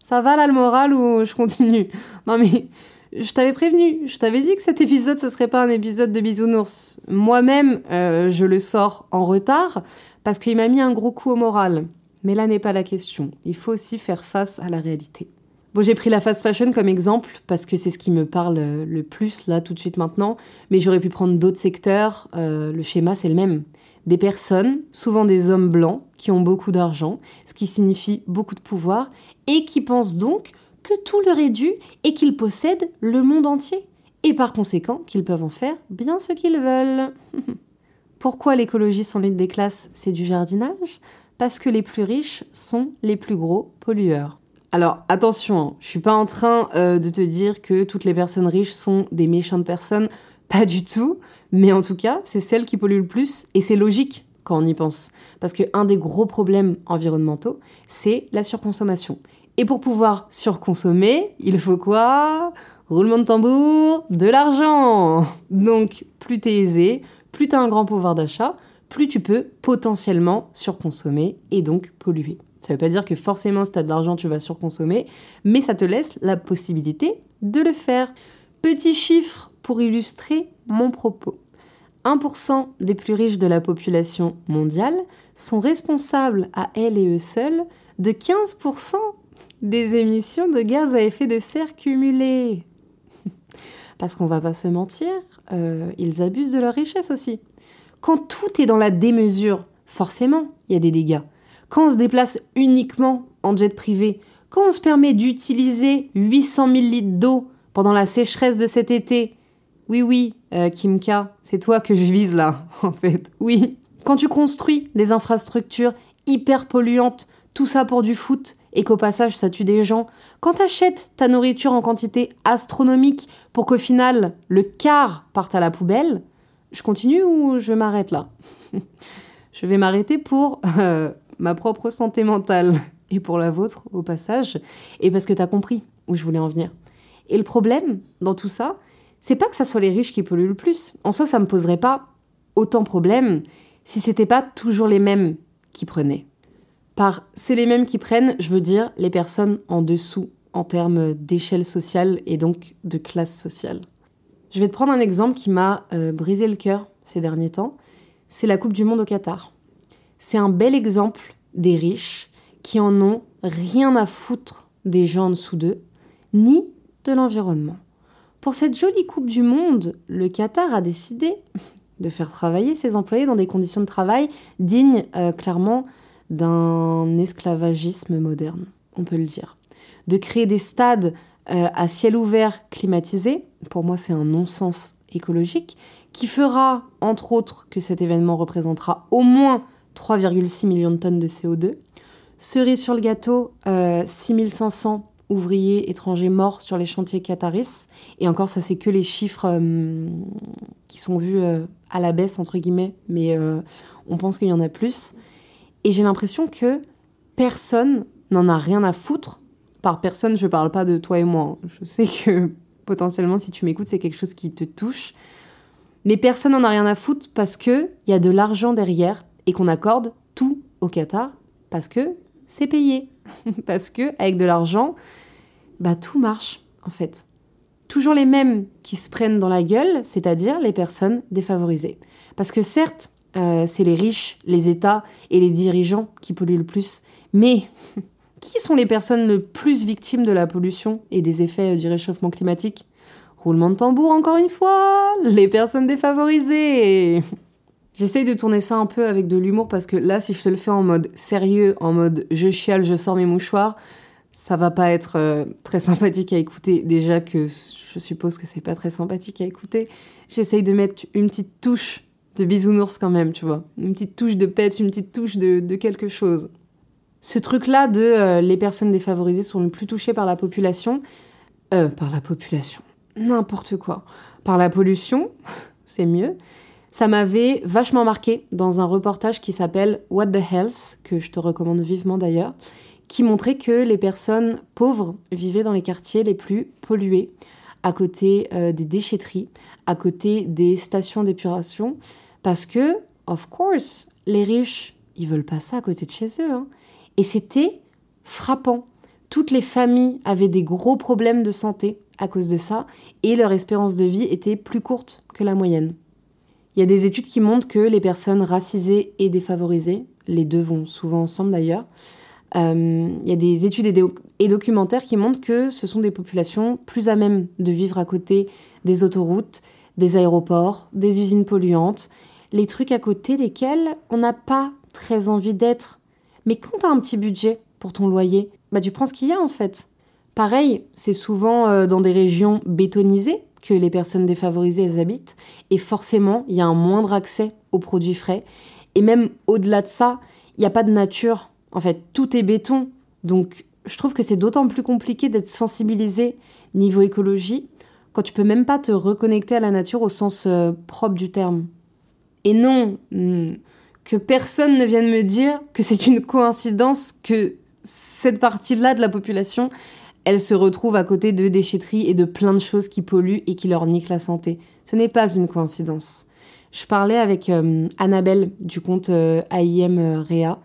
Ça 0.00 0.22
va 0.22 0.36
là 0.36 0.46
le 0.46 0.52
moral 0.52 0.94
ou 0.94 1.24
je 1.24 1.34
continue? 1.34 1.88
Non 2.28 2.38
mais 2.38 2.68
je 3.12 3.32
t'avais 3.32 3.52
prévenu, 3.52 4.06
je 4.06 4.18
t'avais 4.18 4.42
dit 4.42 4.54
que 4.54 4.62
cet 4.62 4.80
épisode, 4.80 5.18
ce 5.18 5.30
serait 5.30 5.48
pas 5.48 5.64
un 5.64 5.68
épisode 5.68 6.12
de 6.12 6.20
bisounours. 6.20 7.00
Moi-même, 7.08 7.80
euh, 7.90 8.30
je 8.30 8.44
le 8.44 8.60
sors 8.60 9.08
en 9.10 9.26
retard 9.26 9.82
parce 10.22 10.38
qu'il 10.38 10.56
m'a 10.58 10.68
mis 10.68 10.80
un 10.80 10.92
gros 10.92 11.10
coup 11.10 11.32
au 11.32 11.36
moral. 11.36 11.86
Mais 12.22 12.36
là 12.36 12.46
n'est 12.46 12.60
pas 12.60 12.72
la 12.72 12.84
question. 12.84 13.32
Il 13.44 13.56
faut 13.56 13.72
aussi 13.72 13.98
faire 13.98 14.24
face 14.24 14.60
à 14.60 14.68
la 14.68 14.78
réalité. 14.78 15.28
Bon, 15.74 15.82
j'ai 15.82 15.94
pris 15.94 16.08
la 16.08 16.20
fast 16.22 16.42
fashion 16.42 16.72
comme 16.72 16.88
exemple 16.88 17.28
parce 17.46 17.66
que 17.66 17.76
c'est 17.76 17.90
ce 17.90 17.98
qui 17.98 18.10
me 18.10 18.24
parle 18.24 18.58
le 18.58 19.02
plus 19.02 19.46
là 19.46 19.60
tout 19.60 19.74
de 19.74 19.78
suite 19.78 19.98
maintenant, 19.98 20.38
mais 20.70 20.80
j'aurais 20.80 21.00
pu 21.00 21.10
prendre 21.10 21.34
d'autres 21.34 21.58
secteurs. 21.58 22.28
Euh, 22.34 22.72
le 22.72 22.82
schéma, 22.82 23.14
c'est 23.14 23.28
le 23.28 23.34
même. 23.34 23.64
Des 24.06 24.16
personnes, 24.16 24.80
souvent 24.92 25.26
des 25.26 25.50
hommes 25.50 25.68
blancs, 25.68 26.02
qui 26.16 26.30
ont 26.30 26.40
beaucoup 26.40 26.72
d'argent, 26.72 27.20
ce 27.44 27.52
qui 27.52 27.66
signifie 27.66 28.22
beaucoup 28.26 28.54
de 28.54 28.60
pouvoir, 28.60 29.10
et 29.46 29.66
qui 29.66 29.82
pensent 29.82 30.14
donc 30.14 30.52
que 30.82 30.94
tout 31.04 31.20
leur 31.26 31.38
est 31.38 31.50
dû 31.50 31.70
et 32.02 32.14
qu'ils 32.14 32.36
possèdent 32.36 32.90
le 33.00 33.22
monde 33.22 33.46
entier. 33.46 33.86
Et 34.22 34.32
par 34.32 34.54
conséquent, 34.54 35.02
qu'ils 35.06 35.24
peuvent 35.24 35.44
en 35.44 35.50
faire 35.50 35.74
bien 35.90 36.18
ce 36.18 36.32
qu'ils 36.32 36.58
veulent. 36.58 37.12
Pourquoi 38.18 38.56
l'écologie 38.56 39.04
sans 39.04 39.20
lutte 39.20 39.36
des 39.36 39.48
classes, 39.48 39.90
c'est 39.92 40.12
du 40.12 40.24
jardinage? 40.24 41.00
Parce 41.36 41.58
que 41.58 41.68
les 41.68 41.82
plus 41.82 42.02
riches 42.02 42.42
sont 42.52 42.92
les 43.02 43.16
plus 43.16 43.36
gros 43.36 43.70
pollueurs. 43.80 44.37
Alors 44.70 44.98
attention, 45.08 45.58
hein, 45.58 45.76
je 45.80 45.88
suis 45.88 46.00
pas 46.00 46.14
en 46.14 46.26
train 46.26 46.68
euh, 46.74 46.98
de 46.98 47.08
te 47.08 47.22
dire 47.22 47.62
que 47.62 47.84
toutes 47.84 48.04
les 48.04 48.12
personnes 48.12 48.46
riches 48.46 48.72
sont 48.72 49.06
des 49.12 49.26
méchantes 49.26 49.64
personnes, 49.64 50.08
pas 50.48 50.66
du 50.66 50.84
tout, 50.84 51.20
mais 51.52 51.72
en 51.72 51.80
tout 51.80 51.96
cas, 51.96 52.20
c'est 52.24 52.40
celles 52.40 52.66
qui 52.66 52.76
polluent 52.76 53.00
le 53.00 53.06
plus 53.06 53.46
et 53.54 53.62
c'est 53.62 53.76
logique 53.76 54.26
quand 54.44 54.58
on 54.58 54.66
y 54.66 54.74
pense. 54.74 55.10
Parce 55.40 55.54
qu'un 55.54 55.86
des 55.86 55.96
gros 55.96 56.26
problèmes 56.26 56.76
environnementaux, 56.84 57.60
c'est 57.86 58.28
la 58.32 58.44
surconsommation. 58.44 59.18
Et 59.56 59.64
pour 59.64 59.80
pouvoir 59.80 60.26
surconsommer, 60.30 61.34
il 61.38 61.58
faut 61.58 61.78
quoi? 61.78 62.52
Roulement 62.90 63.18
de 63.18 63.24
tambour, 63.24 64.04
de 64.10 64.26
l'argent. 64.26 65.26
Donc, 65.50 66.04
plus 66.18 66.40
t'es 66.40 66.56
aisé, 66.56 67.02
plus 67.32 67.48
t'as 67.48 67.60
un 67.60 67.68
grand 67.68 67.86
pouvoir 67.86 68.14
d'achat, 68.14 68.56
plus 68.88 69.08
tu 69.08 69.20
peux 69.20 69.48
potentiellement 69.62 70.50
surconsommer 70.52 71.38
et 71.50 71.62
donc 71.62 71.92
polluer. 71.98 72.38
Ça 72.68 72.74
veut 72.74 72.78
pas 72.78 72.90
dire 72.90 73.06
que 73.06 73.14
forcément, 73.14 73.64
si 73.64 73.72
t'as 73.72 73.82
de 73.82 73.88
l'argent, 73.88 74.14
tu 74.14 74.28
vas 74.28 74.40
surconsommer, 74.40 75.06
mais 75.42 75.62
ça 75.62 75.74
te 75.74 75.86
laisse 75.86 76.18
la 76.20 76.36
possibilité 76.36 77.14
de 77.40 77.62
le 77.62 77.72
faire. 77.72 78.12
Petit 78.60 78.92
chiffre 78.92 79.50
pour 79.62 79.80
illustrer 79.80 80.50
mon 80.66 80.90
propos. 80.90 81.38
1% 82.04 82.66
des 82.80 82.94
plus 82.94 83.14
riches 83.14 83.38
de 83.38 83.46
la 83.46 83.62
population 83.62 84.36
mondiale 84.48 84.96
sont 85.34 85.60
responsables 85.60 86.50
à 86.52 86.68
elles 86.74 86.98
et 86.98 87.06
eux 87.08 87.18
seuls 87.18 87.64
de 87.98 88.10
15% 88.10 88.96
des 89.62 89.94
émissions 89.94 90.46
de 90.46 90.60
gaz 90.60 90.94
à 90.94 91.00
effet 91.00 91.26
de 91.26 91.38
serre 91.38 91.74
cumulées. 91.74 92.64
Parce 93.96 94.14
qu'on 94.14 94.26
va 94.26 94.42
pas 94.42 94.52
se 94.52 94.68
mentir, 94.68 95.08
euh, 95.52 95.90
ils 95.96 96.20
abusent 96.20 96.52
de 96.52 96.60
leur 96.60 96.74
richesse 96.74 97.10
aussi. 97.10 97.40
Quand 98.02 98.18
tout 98.18 98.60
est 98.60 98.66
dans 98.66 98.76
la 98.76 98.90
démesure, 98.90 99.64
forcément, 99.86 100.48
il 100.68 100.74
y 100.74 100.76
a 100.76 100.80
des 100.80 100.90
dégâts. 100.90 101.22
Quand 101.68 101.88
on 101.88 101.90
se 101.90 101.96
déplace 101.96 102.40
uniquement 102.56 103.26
en 103.42 103.56
jet 103.56 103.74
privé, 103.74 104.20
quand 104.50 104.68
on 104.68 104.72
se 104.72 104.80
permet 104.80 105.12
d'utiliser 105.12 106.10
800 106.14 106.66
000 106.66 106.78
litres 106.78 107.18
d'eau 107.18 107.48
pendant 107.72 107.92
la 107.92 108.06
sécheresse 108.06 108.56
de 108.56 108.66
cet 108.66 108.90
été, 108.90 109.34
oui, 109.88 110.02
oui, 110.02 110.34
euh, 110.54 110.70
Kimka, 110.70 111.34
c'est 111.42 111.58
toi 111.58 111.80
que 111.80 111.94
je 111.94 112.12
vise 112.12 112.34
là, 112.34 112.66
en 112.82 112.92
fait, 112.92 113.30
oui. 113.40 113.78
Quand 114.04 114.16
tu 114.16 114.28
construis 114.28 114.90
des 114.94 115.12
infrastructures 115.12 115.92
hyper 116.26 116.66
polluantes, 116.66 117.26
tout 117.52 117.66
ça 117.66 117.84
pour 117.84 118.02
du 118.02 118.14
foot, 118.14 118.56
et 118.72 118.84
qu'au 118.84 118.96
passage 118.96 119.36
ça 119.36 119.50
tue 119.50 119.64
des 119.64 119.82
gens, 119.84 120.06
quand 120.40 120.54
t'achètes 120.54 121.12
ta 121.16 121.28
nourriture 121.28 121.72
en 121.72 121.82
quantité 121.82 122.30
astronomique 122.44 123.28
pour 123.52 123.66
qu'au 123.66 123.78
final 123.78 124.34
le 124.48 124.62
quart 124.62 125.26
parte 125.32 125.54
à 125.54 125.60
la 125.60 125.70
poubelle, 125.70 126.22
je 126.72 126.82
continue 126.82 127.22
ou 127.22 127.58
je 127.58 127.72
m'arrête 127.72 128.10
là? 128.10 128.28
Je 129.52 129.66
vais 129.66 129.78
m'arrêter 129.78 130.18
pour 130.18 130.60
euh, 130.78 131.10
ma 131.38 131.54
propre 131.54 131.90
santé 131.90 132.24
mentale 132.24 132.74
et 133.10 133.20
pour 133.20 133.38
la 133.38 133.50
vôtre 133.50 133.84
au 133.92 134.02
passage, 134.02 134.60
et 135.00 135.10
parce 135.10 135.26
que 135.26 135.32
t'as 135.32 135.46
compris 135.46 135.82
où 136.06 136.14
je 136.14 136.24
voulais 136.24 136.38
en 136.38 136.48
venir. 136.48 136.70
Et 137.28 137.38
le 137.38 137.44
problème 137.44 138.00
dans 138.20 138.34
tout 138.34 138.48
ça, 138.48 138.76
c'est 139.20 139.36
pas 139.36 139.46
que 139.46 139.56
ça 139.56 139.64
soit 139.64 139.80
les 139.80 139.90
riches 139.90 140.12
qui 140.12 140.22
polluent 140.22 140.48
le 140.48 140.54
plus. 140.54 140.94
En 141.04 141.12
soi, 141.12 141.26
ça 141.26 141.38
me 141.38 141.46
poserait 141.46 141.76
pas 141.76 142.06
autant 142.56 142.80
de 142.80 142.86
problèmes 142.86 143.42
si 143.84 144.00
c'était 144.00 144.26
pas 144.26 144.42
toujours 144.42 144.88
les 144.88 144.98
mêmes 144.98 145.36
qui 145.72 145.86
prenaient. 145.86 146.26
Par 146.94 147.26
c'est 147.34 147.54
les 147.54 147.66
mêmes 147.66 147.86
qui 147.86 147.98
prennent, 147.98 148.34
je 148.38 148.48
veux 148.50 148.60
dire 148.60 148.90
les 148.96 149.10
personnes 149.10 149.60
en 149.68 149.82
dessous 149.82 150.30
en 150.52 150.64
termes 150.64 151.14
d'échelle 151.14 151.64
sociale 151.64 152.20
et 152.26 152.36
donc 152.36 152.74
de 152.84 152.98
classe 152.98 153.34
sociale. 153.38 153.80
Je 154.50 154.60
vais 154.60 154.68
te 154.68 154.72
prendre 154.72 154.92
un 154.92 155.00
exemple 155.00 155.34
qui 155.34 155.50
m'a 155.50 155.86
euh, 155.92 156.10
brisé 156.12 156.48
le 156.48 156.56
cœur 156.56 156.88
ces 157.02 157.20
derniers 157.20 157.50
temps. 157.50 157.76
C'est 158.28 158.46
la 158.46 158.56
Coupe 158.56 158.72
du 158.72 158.84
Monde 158.84 159.00
au 159.00 159.04
Qatar. 159.04 159.52
C'est 160.18 160.38
un 160.38 160.48
bel 160.48 160.74
exemple 160.74 161.34
des 161.54 161.76
riches 161.76 162.30
qui 162.62 162.80
en 162.80 163.00
ont 163.00 163.22
rien 163.42 163.96
à 163.96 164.06
foutre 164.06 164.68
des 164.84 165.06
gens 165.06 165.26
en 165.26 165.30
dessous 165.30 165.56
d'eux, 165.56 165.82
ni 166.32 166.68
de 167.04 167.12
l'environnement. 167.12 167.76
Pour 168.40 168.54
cette 168.54 168.76
jolie 168.76 169.06
Coupe 169.06 169.26
du 169.26 169.42
Monde, 169.42 169.96
le 170.06 170.28
Qatar 170.28 170.72
a 170.74 170.80
décidé 170.80 171.34
de 172.00 172.08
faire 172.08 172.30
travailler 172.30 172.74
ses 172.74 172.96
employés 172.96 173.26
dans 173.26 173.36
des 173.36 173.46
conditions 173.46 173.80
de 173.80 173.86
travail 173.86 174.28
dignes 174.60 175.04
euh, 175.16 175.32
clairement 175.32 175.86
d'un 176.30 177.18
esclavagisme 177.18 178.18
moderne, 178.18 178.66
on 178.96 179.04
peut 179.04 179.16
le 179.16 179.24
dire. 179.24 179.56
De 180.06 180.16
créer 180.16 180.46
des 180.46 180.58
stades 180.58 181.14
euh, 181.50 181.66
à 181.74 181.88
ciel 181.88 182.16
ouvert 182.16 182.68
climatisés, 182.70 183.44
pour 183.70 183.82
moi 183.82 183.96
c'est 183.96 184.12
un 184.12 184.24
non-sens 184.24 184.94
écologique, 185.12 185.76
qui 186.12 186.26
fera 186.26 186.84
entre 187.00 187.32
autres 187.32 187.66
que 187.70 187.80
cet 187.80 188.02
événement 188.02 188.36
représentera 188.36 189.06
au 189.10 189.22
moins 189.22 189.62
3,6 189.98 190.66
millions 190.66 190.90
de 190.90 190.96
tonnes 190.96 191.18
de 191.18 191.28
CO2. 191.28 191.74
Cerise 192.38 192.80
sur 192.80 192.94
le 192.94 193.00
gâteau, 193.00 193.52
6500 193.66 194.94
euh, 194.94 195.34
ouvriers 195.34 195.90
étrangers 195.90 196.28
morts 196.28 196.62
sur 196.62 196.78
les 196.78 196.86
chantiers 196.86 197.20
qataris. 197.20 197.86
Et 198.20 198.28
encore, 198.28 198.48
ça, 198.48 198.60
c'est 198.60 198.76
que 198.76 198.90
les 198.90 199.02
chiffres 199.02 199.46
euh, 199.46 200.08
qui 200.86 200.98
sont 200.98 201.18
vus 201.18 201.40
à 201.90 202.00
la 202.00 202.12
baisse, 202.12 202.38
entre 202.38 202.58
guillemets, 202.58 202.94
mais 203.08 203.36
on 204.08 204.16
pense 204.16 204.38
qu'il 204.38 204.48
y 204.48 204.52
en 204.52 204.60
a 204.60 204.68
plus. 204.68 205.14
Et 205.84 205.92
j'ai 205.92 206.02
l'impression 206.02 206.46
que 206.46 206.80
personne 207.36 208.04
n'en 208.30 208.48
a 208.48 208.56
rien 208.56 208.84
à 208.84 208.92
foutre. 208.92 209.40
Par 209.82 210.00
personne, 210.00 210.36
je 210.36 210.46
parle 210.46 210.70
pas 210.70 210.84
de 210.84 210.96
toi 210.96 211.18
et 211.18 211.24
moi. 211.24 211.58
Je 211.66 211.84
sais 211.84 212.06
que 212.06 212.50
potentiellement, 212.86 213.38
si 213.38 213.50
tu 213.50 213.64
m'écoutes, 213.64 213.86
c'est 213.86 213.98
quelque 213.98 214.16
chose 214.16 214.34
qui 214.34 214.50
te 214.50 214.64
touche. 214.64 215.12
Mais 216.04 216.16
personne 216.16 216.52
n'en 216.52 216.64
a 216.64 216.70
rien 216.70 216.86
à 216.86 216.94
foutre 216.94 217.28
parce 217.34 217.56
qu'il 217.56 217.90
y 218.06 218.12
a 218.12 218.18
de 218.18 218.30
l'argent 218.30 218.72
derrière 218.72 219.24
et 219.48 219.52
qu'on 219.52 219.66
accorde 219.66 220.12
tout 220.34 220.60
au 220.82 220.88
Qatar 220.88 221.32
parce 221.70 221.88
que 221.88 222.16
c'est 222.46 222.66
payé. 222.66 223.08
Parce 223.66 223.90
que 223.90 224.14
avec 224.18 224.36
de 224.36 224.44
l'argent, 224.44 224.94
bah 225.80 225.96
tout 225.96 226.18
marche 226.18 226.62
en 226.86 226.90
fait. 226.90 227.26
Toujours 227.88 228.14
les 228.14 228.24
mêmes 228.24 228.66
qui 228.82 228.96
se 228.96 229.10
prennent 229.10 229.38
dans 229.38 229.48
la 229.48 229.62
gueule, 229.62 230.02
c'est-à-dire 230.02 230.60
les 230.60 230.72
personnes 230.72 231.22
défavorisées. 231.30 231.98
Parce 232.36 232.52
que 232.52 232.62
certes, 232.62 233.10
euh, 233.36 233.66
c'est 233.66 233.84
les 233.84 233.94
riches, 233.94 234.38
les 234.44 234.68
États 234.68 235.04
et 235.30 235.40
les 235.40 235.50
dirigeants 235.50 236.08
qui 236.22 236.32
polluent 236.32 236.56
le 236.56 236.64
plus, 236.64 237.02
mais 237.32 237.64
qui 238.40 238.60
sont 238.60 238.74
les 238.74 238.86
personnes 238.86 239.26
le 239.26 239.42
plus 239.42 239.84
victimes 239.84 240.24
de 240.24 240.32
la 240.32 240.46
pollution 240.46 241.00
et 241.10 241.20
des 241.20 241.42
effets 241.42 241.76
du 241.76 241.88
réchauffement 241.88 242.30
climatique? 242.30 242.86
Roulement 243.38 243.70
de 243.70 243.76
tambour 243.76 244.10
encore 244.10 244.36
une 244.36 244.48
fois, 244.48 245.14
les 245.22 245.48
personnes 245.48 245.86
défavorisées. 245.86 247.22
J'essaye 247.98 248.24
de 248.24 248.34
tourner 248.34 248.60
ça 248.60 248.76
un 248.76 248.86
peu 248.86 249.06
avec 249.06 249.26
de 249.26 249.36
l'humour 249.36 249.66
parce 249.66 249.84
que 249.84 249.96
là, 249.96 250.20
si 250.20 250.32
je 250.32 250.40
te 250.40 250.48
le 250.48 250.56
fais 250.56 250.70
en 250.70 250.84
mode 250.84 251.10
sérieux, 251.16 251.74
en 251.80 251.92
mode 251.92 252.26
je 252.30 252.48
chiale, 252.50 252.84
je 252.84 252.96
sors 252.96 253.16
mes 253.16 253.26
mouchoirs, 253.26 253.74
ça 254.30 254.56
va 254.56 254.70
pas 254.70 254.90
être 254.90 255.16
euh, 255.16 255.44
très 255.64 255.80
sympathique 255.80 256.32
à 256.32 256.36
écouter. 256.36 256.82
Déjà 256.82 257.20
que 257.20 257.46
je 257.46 257.98
suppose 257.98 258.38
que 258.38 258.46
c'est 258.46 258.60
pas 258.60 258.76
très 258.76 258.90
sympathique 258.90 259.40
à 259.40 259.44
écouter. 259.44 259.88
J'essaye 260.28 260.62
de 260.62 260.72
mettre 260.72 261.06
une 261.12 261.28
petite 261.28 261.60
touche 261.60 262.04
de 262.36 262.44
bisounours 262.44 262.98
quand 262.98 263.10
même, 263.10 263.32
tu 263.32 263.44
vois. 263.44 263.64
Une 263.76 263.94
petite 263.94 264.14
touche 264.14 264.36
de 264.36 264.46
peps, 264.46 264.78
une 264.78 264.86
petite 264.86 265.12
touche 265.12 265.36
de, 265.36 265.74
quelque 265.74 266.06
chose. 266.06 266.50
Ce 267.20 267.40
truc-là 267.40 267.88
de 267.88 268.00
euh, 268.00 268.40
les 268.40 268.56
personnes 268.56 268.92
défavorisées 268.92 269.42
sont 269.42 269.60
le 269.60 269.70
plus 269.70 269.88
touchées 269.88 270.12
par 270.12 270.24
la 270.24 270.36
population. 270.36 271.02
Euh, 271.74 271.88
par 271.88 272.10
la 272.12 272.20
population 272.20 272.80
n'importe 273.18 273.76
quoi. 273.76 274.04
Par 274.44 274.56
la 274.56 274.70
pollution, 274.70 275.30
c'est 275.84 276.06
mieux. 276.06 276.36
Ça 276.90 277.06
m'avait 277.08 277.62
vachement 277.64 278.04
marqué 278.04 278.46
dans 278.52 278.80
un 278.80 278.84
reportage 278.84 279.40
qui 279.40 279.52
s'appelle 279.52 280.02
What 280.10 280.28
the 280.28 280.52
Health, 280.52 280.98
que 281.04 281.20
je 281.20 281.30
te 281.30 281.38
recommande 281.38 281.80
vivement 281.80 282.18
d'ailleurs, 282.18 282.54
qui 283.08 283.22
montrait 283.22 283.56
que 283.56 283.84
les 283.84 283.98
personnes 283.98 284.60
pauvres 284.74 285.16
vivaient 285.32 285.62
dans 285.62 285.72
les 285.72 285.82
quartiers 285.82 286.24
les 286.24 286.34
plus 286.34 286.66
pollués, 286.80 287.30
à 287.82 287.92
côté 287.92 288.48
euh, 288.52 288.72
des 288.72 288.84
déchetteries, 288.84 289.48
à 289.86 289.94
côté 289.94 290.42
des 290.42 290.76
stations 290.76 291.22
d'épuration, 291.22 291.96
parce 292.42 292.66
que, 292.66 292.96
of 293.26 293.48
course, 293.48 294.08
les 294.26 294.44
riches, 294.44 294.96
ils 295.16 295.28
veulent 295.28 295.44
pas 295.44 295.60
ça 295.60 295.78
à 295.78 295.80
côté 295.80 296.06
de 296.06 296.10
chez 296.10 296.28
eux. 296.40 296.50
Hein. 296.50 296.66
Et 297.16 297.24
c'était 297.24 297.80
frappant. 298.24 298.84
Toutes 299.30 299.50
les 299.50 299.62
familles 299.62 300.20
avaient 300.24 300.48
des 300.48 300.62
gros 300.62 300.96
problèmes 300.96 301.42
de 301.42 301.50
santé 301.50 301.98
à 302.18 302.28
cause 302.28 302.48
de 302.48 302.56
ça, 302.56 302.86
et 303.22 303.36
leur 303.36 303.52
espérance 303.52 303.94
de 303.94 304.04
vie 304.04 304.24
était 304.24 304.56
plus 304.56 304.80
courte 304.80 305.22
que 305.32 305.44
la 305.44 305.54
moyenne. 305.54 305.94
Il 306.78 306.82
y 306.82 306.84
a 306.84 306.86
des 306.86 307.06
études 307.06 307.26
qui 307.26 307.40
montrent 307.40 307.66
que 307.66 307.80
les 307.80 307.98
personnes 307.98 308.40
racisées 308.40 309.12
et 309.18 309.30
défavorisées, 309.30 310.06
les 310.28 310.44
deux 310.44 310.60
vont 310.60 310.86
souvent 310.86 311.22
ensemble 311.22 311.50
d'ailleurs, 311.50 311.86
euh, 312.54 313.08
il 313.20 313.28
y 313.28 313.32
a 313.32 313.36
des 313.36 313.66
études 313.66 313.92
et, 314.38 314.46
documentaires 314.46 315.02
qui 315.02 315.16
montrent 315.16 315.40
que 315.40 315.70
ce 315.70 315.88
sont 315.88 315.98
des 315.98 316.12
populations 316.12 316.78
plus 316.86 317.08
à 317.08 317.16
même 317.16 317.48
de 317.58 317.72
vivre 317.72 317.98
à 317.98 318.04
côté 318.04 318.48
des 318.84 319.02
autoroutes, 319.02 319.62
des 319.96 320.16
aéroports, 320.16 320.88
des 320.92 321.20
usines 321.20 321.44
polluantes, 321.44 322.10
les 322.52 322.68
trucs 322.68 322.92
à 322.92 323.00
côté 323.00 323.36
desquels 323.36 323.96
on 324.08 324.18
n'a 324.18 324.32
pas 324.32 324.70
très 324.92 325.28
envie 325.28 325.54
d'être. 325.54 325.98
Mais 326.46 326.54
quand 326.54 326.78
tu 326.78 326.86
as 326.86 326.90
un 326.90 327.00
petit 327.00 327.16
budget 327.16 327.58
pour 327.80 327.92
ton 327.92 328.06
loyer, 328.06 328.50
bah 328.70 328.80
tu 328.80 328.92
prends 328.92 329.06
ce 329.06 329.12
qu'il 329.12 329.26
y 329.26 329.32
a 329.32 329.40
en 329.40 329.48
fait. 329.48 329.88
Pareil, 330.36 330.84
c'est 330.94 331.12
souvent 331.12 331.66
euh, 331.66 331.88
dans 331.88 332.00
des 332.00 332.12
régions 332.12 332.60
bétonisées 332.66 333.42
que 333.60 333.74
les 333.74 333.90
personnes 333.90 334.26
défavorisées 334.26 335.00
habitent, 335.00 335.36
et 335.70 335.78
forcément, 335.78 336.44
il 336.48 336.56
y 336.56 336.60
a 336.60 336.66
un 336.66 336.74
moindre 336.74 337.12
accès 337.12 337.52
aux 337.72 337.78
produits 337.78 338.14
frais. 338.14 338.44
Et 338.94 339.02
même 339.02 339.30
au-delà 339.46 339.82
de 339.82 339.86
ça, 339.86 340.20
il 340.56 340.60
n'y 340.60 340.66
a 340.66 340.70
pas 340.70 340.82
de 340.82 340.90
nature. 340.90 341.50
En 341.72 341.80
fait, 341.80 342.02
tout 342.12 342.36
est 342.36 342.42
béton. 342.42 342.88
Donc, 343.24 343.64
je 343.84 343.96
trouve 343.96 344.14
que 344.14 344.22
c'est 344.22 344.36
d'autant 344.36 344.66
plus 344.68 344.82
compliqué 344.82 345.28
d'être 345.28 345.46
sensibilisé 345.46 346.36
niveau 346.74 347.02
écologie 347.02 347.68
quand 348.12 348.22
tu 348.22 348.32
peux 348.32 348.44
même 348.44 348.64
pas 348.64 348.78
te 348.78 348.90
reconnecter 348.90 349.56
à 349.56 349.60
la 349.60 349.70
nature 349.70 350.02
au 350.02 350.08
sens 350.08 350.44
euh, 350.46 350.72
propre 350.86 351.14
du 351.14 351.30
terme. 351.30 351.66
Et 352.44 352.52
non, 352.52 352.98
hmm, 353.12 353.52
que 354.04 354.16
personne 354.16 354.78
ne 354.78 354.84
vienne 354.84 355.10
me 355.10 355.22
dire 355.22 355.60
que 355.72 355.82
c'est 355.82 356.06
une 356.06 356.24
coïncidence 356.24 357.12
que 357.12 357.54
cette 357.82 358.40
partie-là 358.40 358.94
de 358.94 359.00
la 359.00 359.08
population 359.08 359.68
elles 360.28 360.42
se 360.42 360.52
retrouvent 360.52 360.96
à 360.96 361.04
côté 361.04 361.32
de 361.32 361.48
déchetteries 361.48 362.06
et 362.06 362.12
de 362.12 362.26
plein 362.26 362.52
de 362.52 362.58
choses 362.58 362.88
qui 362.88 363.00
polluent 363.00 363.42
et 363.46 363.54
qui 363.54 363.66
leur 363.66 363.86
niquent 363.86 364.10
la 364.10 364.18
santé. 364.18 364.58
Ce 364.84 364.94
n'est 364.94 365.08
pas 365.08 365.34
une 365.34 365.48
coïncidence. 365.48 366.26
Je 366.70 366.84
parlais 366.84 367.16
avec 367.16 367.48
euh, 367.48 367.88
Annabelle 367.96 368.50
du 368.60 368.82
compte 368.82 369.08
euh, 369.08 369.40
euh, 369.50 370.22
Réa, 370.28 370.58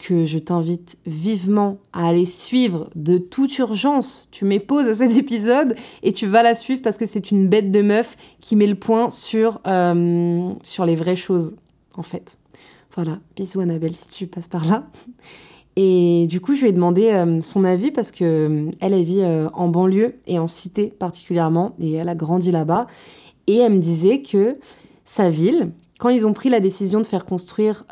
que 0.00 0.24
je 0.24 0.36
t'invite 0.38 0.98
vivement 1.06 1.78
à 1.92 2.08
aller 2.08 2.24
suivre 2.24 2.90
de 2.96 3.16
toute 3.18 3.56
urgence. 3.58 4.26
Tu 4.32 4.58
pause 4.58 4.88
à 4.88 4.96
cet 4.96 5.16
épisode 5.16 5.76
et 6.02 6.12
tu 6.12 6.26
vas 6.26 6.42
la 6.42 6.56
suivre 6.56 6.82
parce 6.82 6.96
que 6.96 7.06
c'est 7.06 7.30
une 7.30 7.48
bête 7.48 7.70
de 7.70 7.82
meuf 7.82 8.16
qui 8.40 8.56
met 8.56 8.66
le 8.66 8.74
point 8.74 9.10
sur, 9.10 9.60
sur 10.64 10.86
les 10.86 10.96
vraies 10.96 11.14
choses, 11.14 11.54
en 11.96 12.02
fait. 12.02 12.36
Voilà, 12.96 13.20
bisous 13.36 13.60
Annabelle 13.60 13.94
si 13.94 14.08
tu 14.08 14.26
passes 14.26 14.48
par 14.48 14.64
là. 14.64 14.84
Et 15.76 16.26
du 16.28 16.40
coup, 16.40 16.54
je 16.54 16.62
lui 16.62 16.68
ai 16.68 16.72
demandé 16.72 17.10
euh, 17.10 17.42
son 17.42 17.64
avis 17.64 17.90
parce 17.90 18.12
que 18.12 18.24
euh, 18.24 18.70
elle, 18.80 18.94
vit 19.02 19.22
euh, 19.22 19.48
en 19.54 19.68
banlieue 19.68 20.16
et 20.26 20.38
en 20.38 20.46
cité 20.46 20.86
particulièrement, 20.86 21.74
et 21.80 21.94
elle 21.94 22.08
a 22.08 22.14
grandi 22.14 22.52
là-bas. 22.52 22.86
Et 23.46 23.56
elle 23.56 23.72
me 23.72 23.78
disait 23.78 24.22
que 24.22 24.56
sa 25.04 25.30
ville, 25.30 25.72
quand 25.98 26.08
ils 26.08 26.26
ont 26.26 26.32
pris 26.32 26.48
la 26.48 26.60
décision 26.60 27.00
de 27.00 27.06
faire 27.06 27.26
construire 27.26 27.84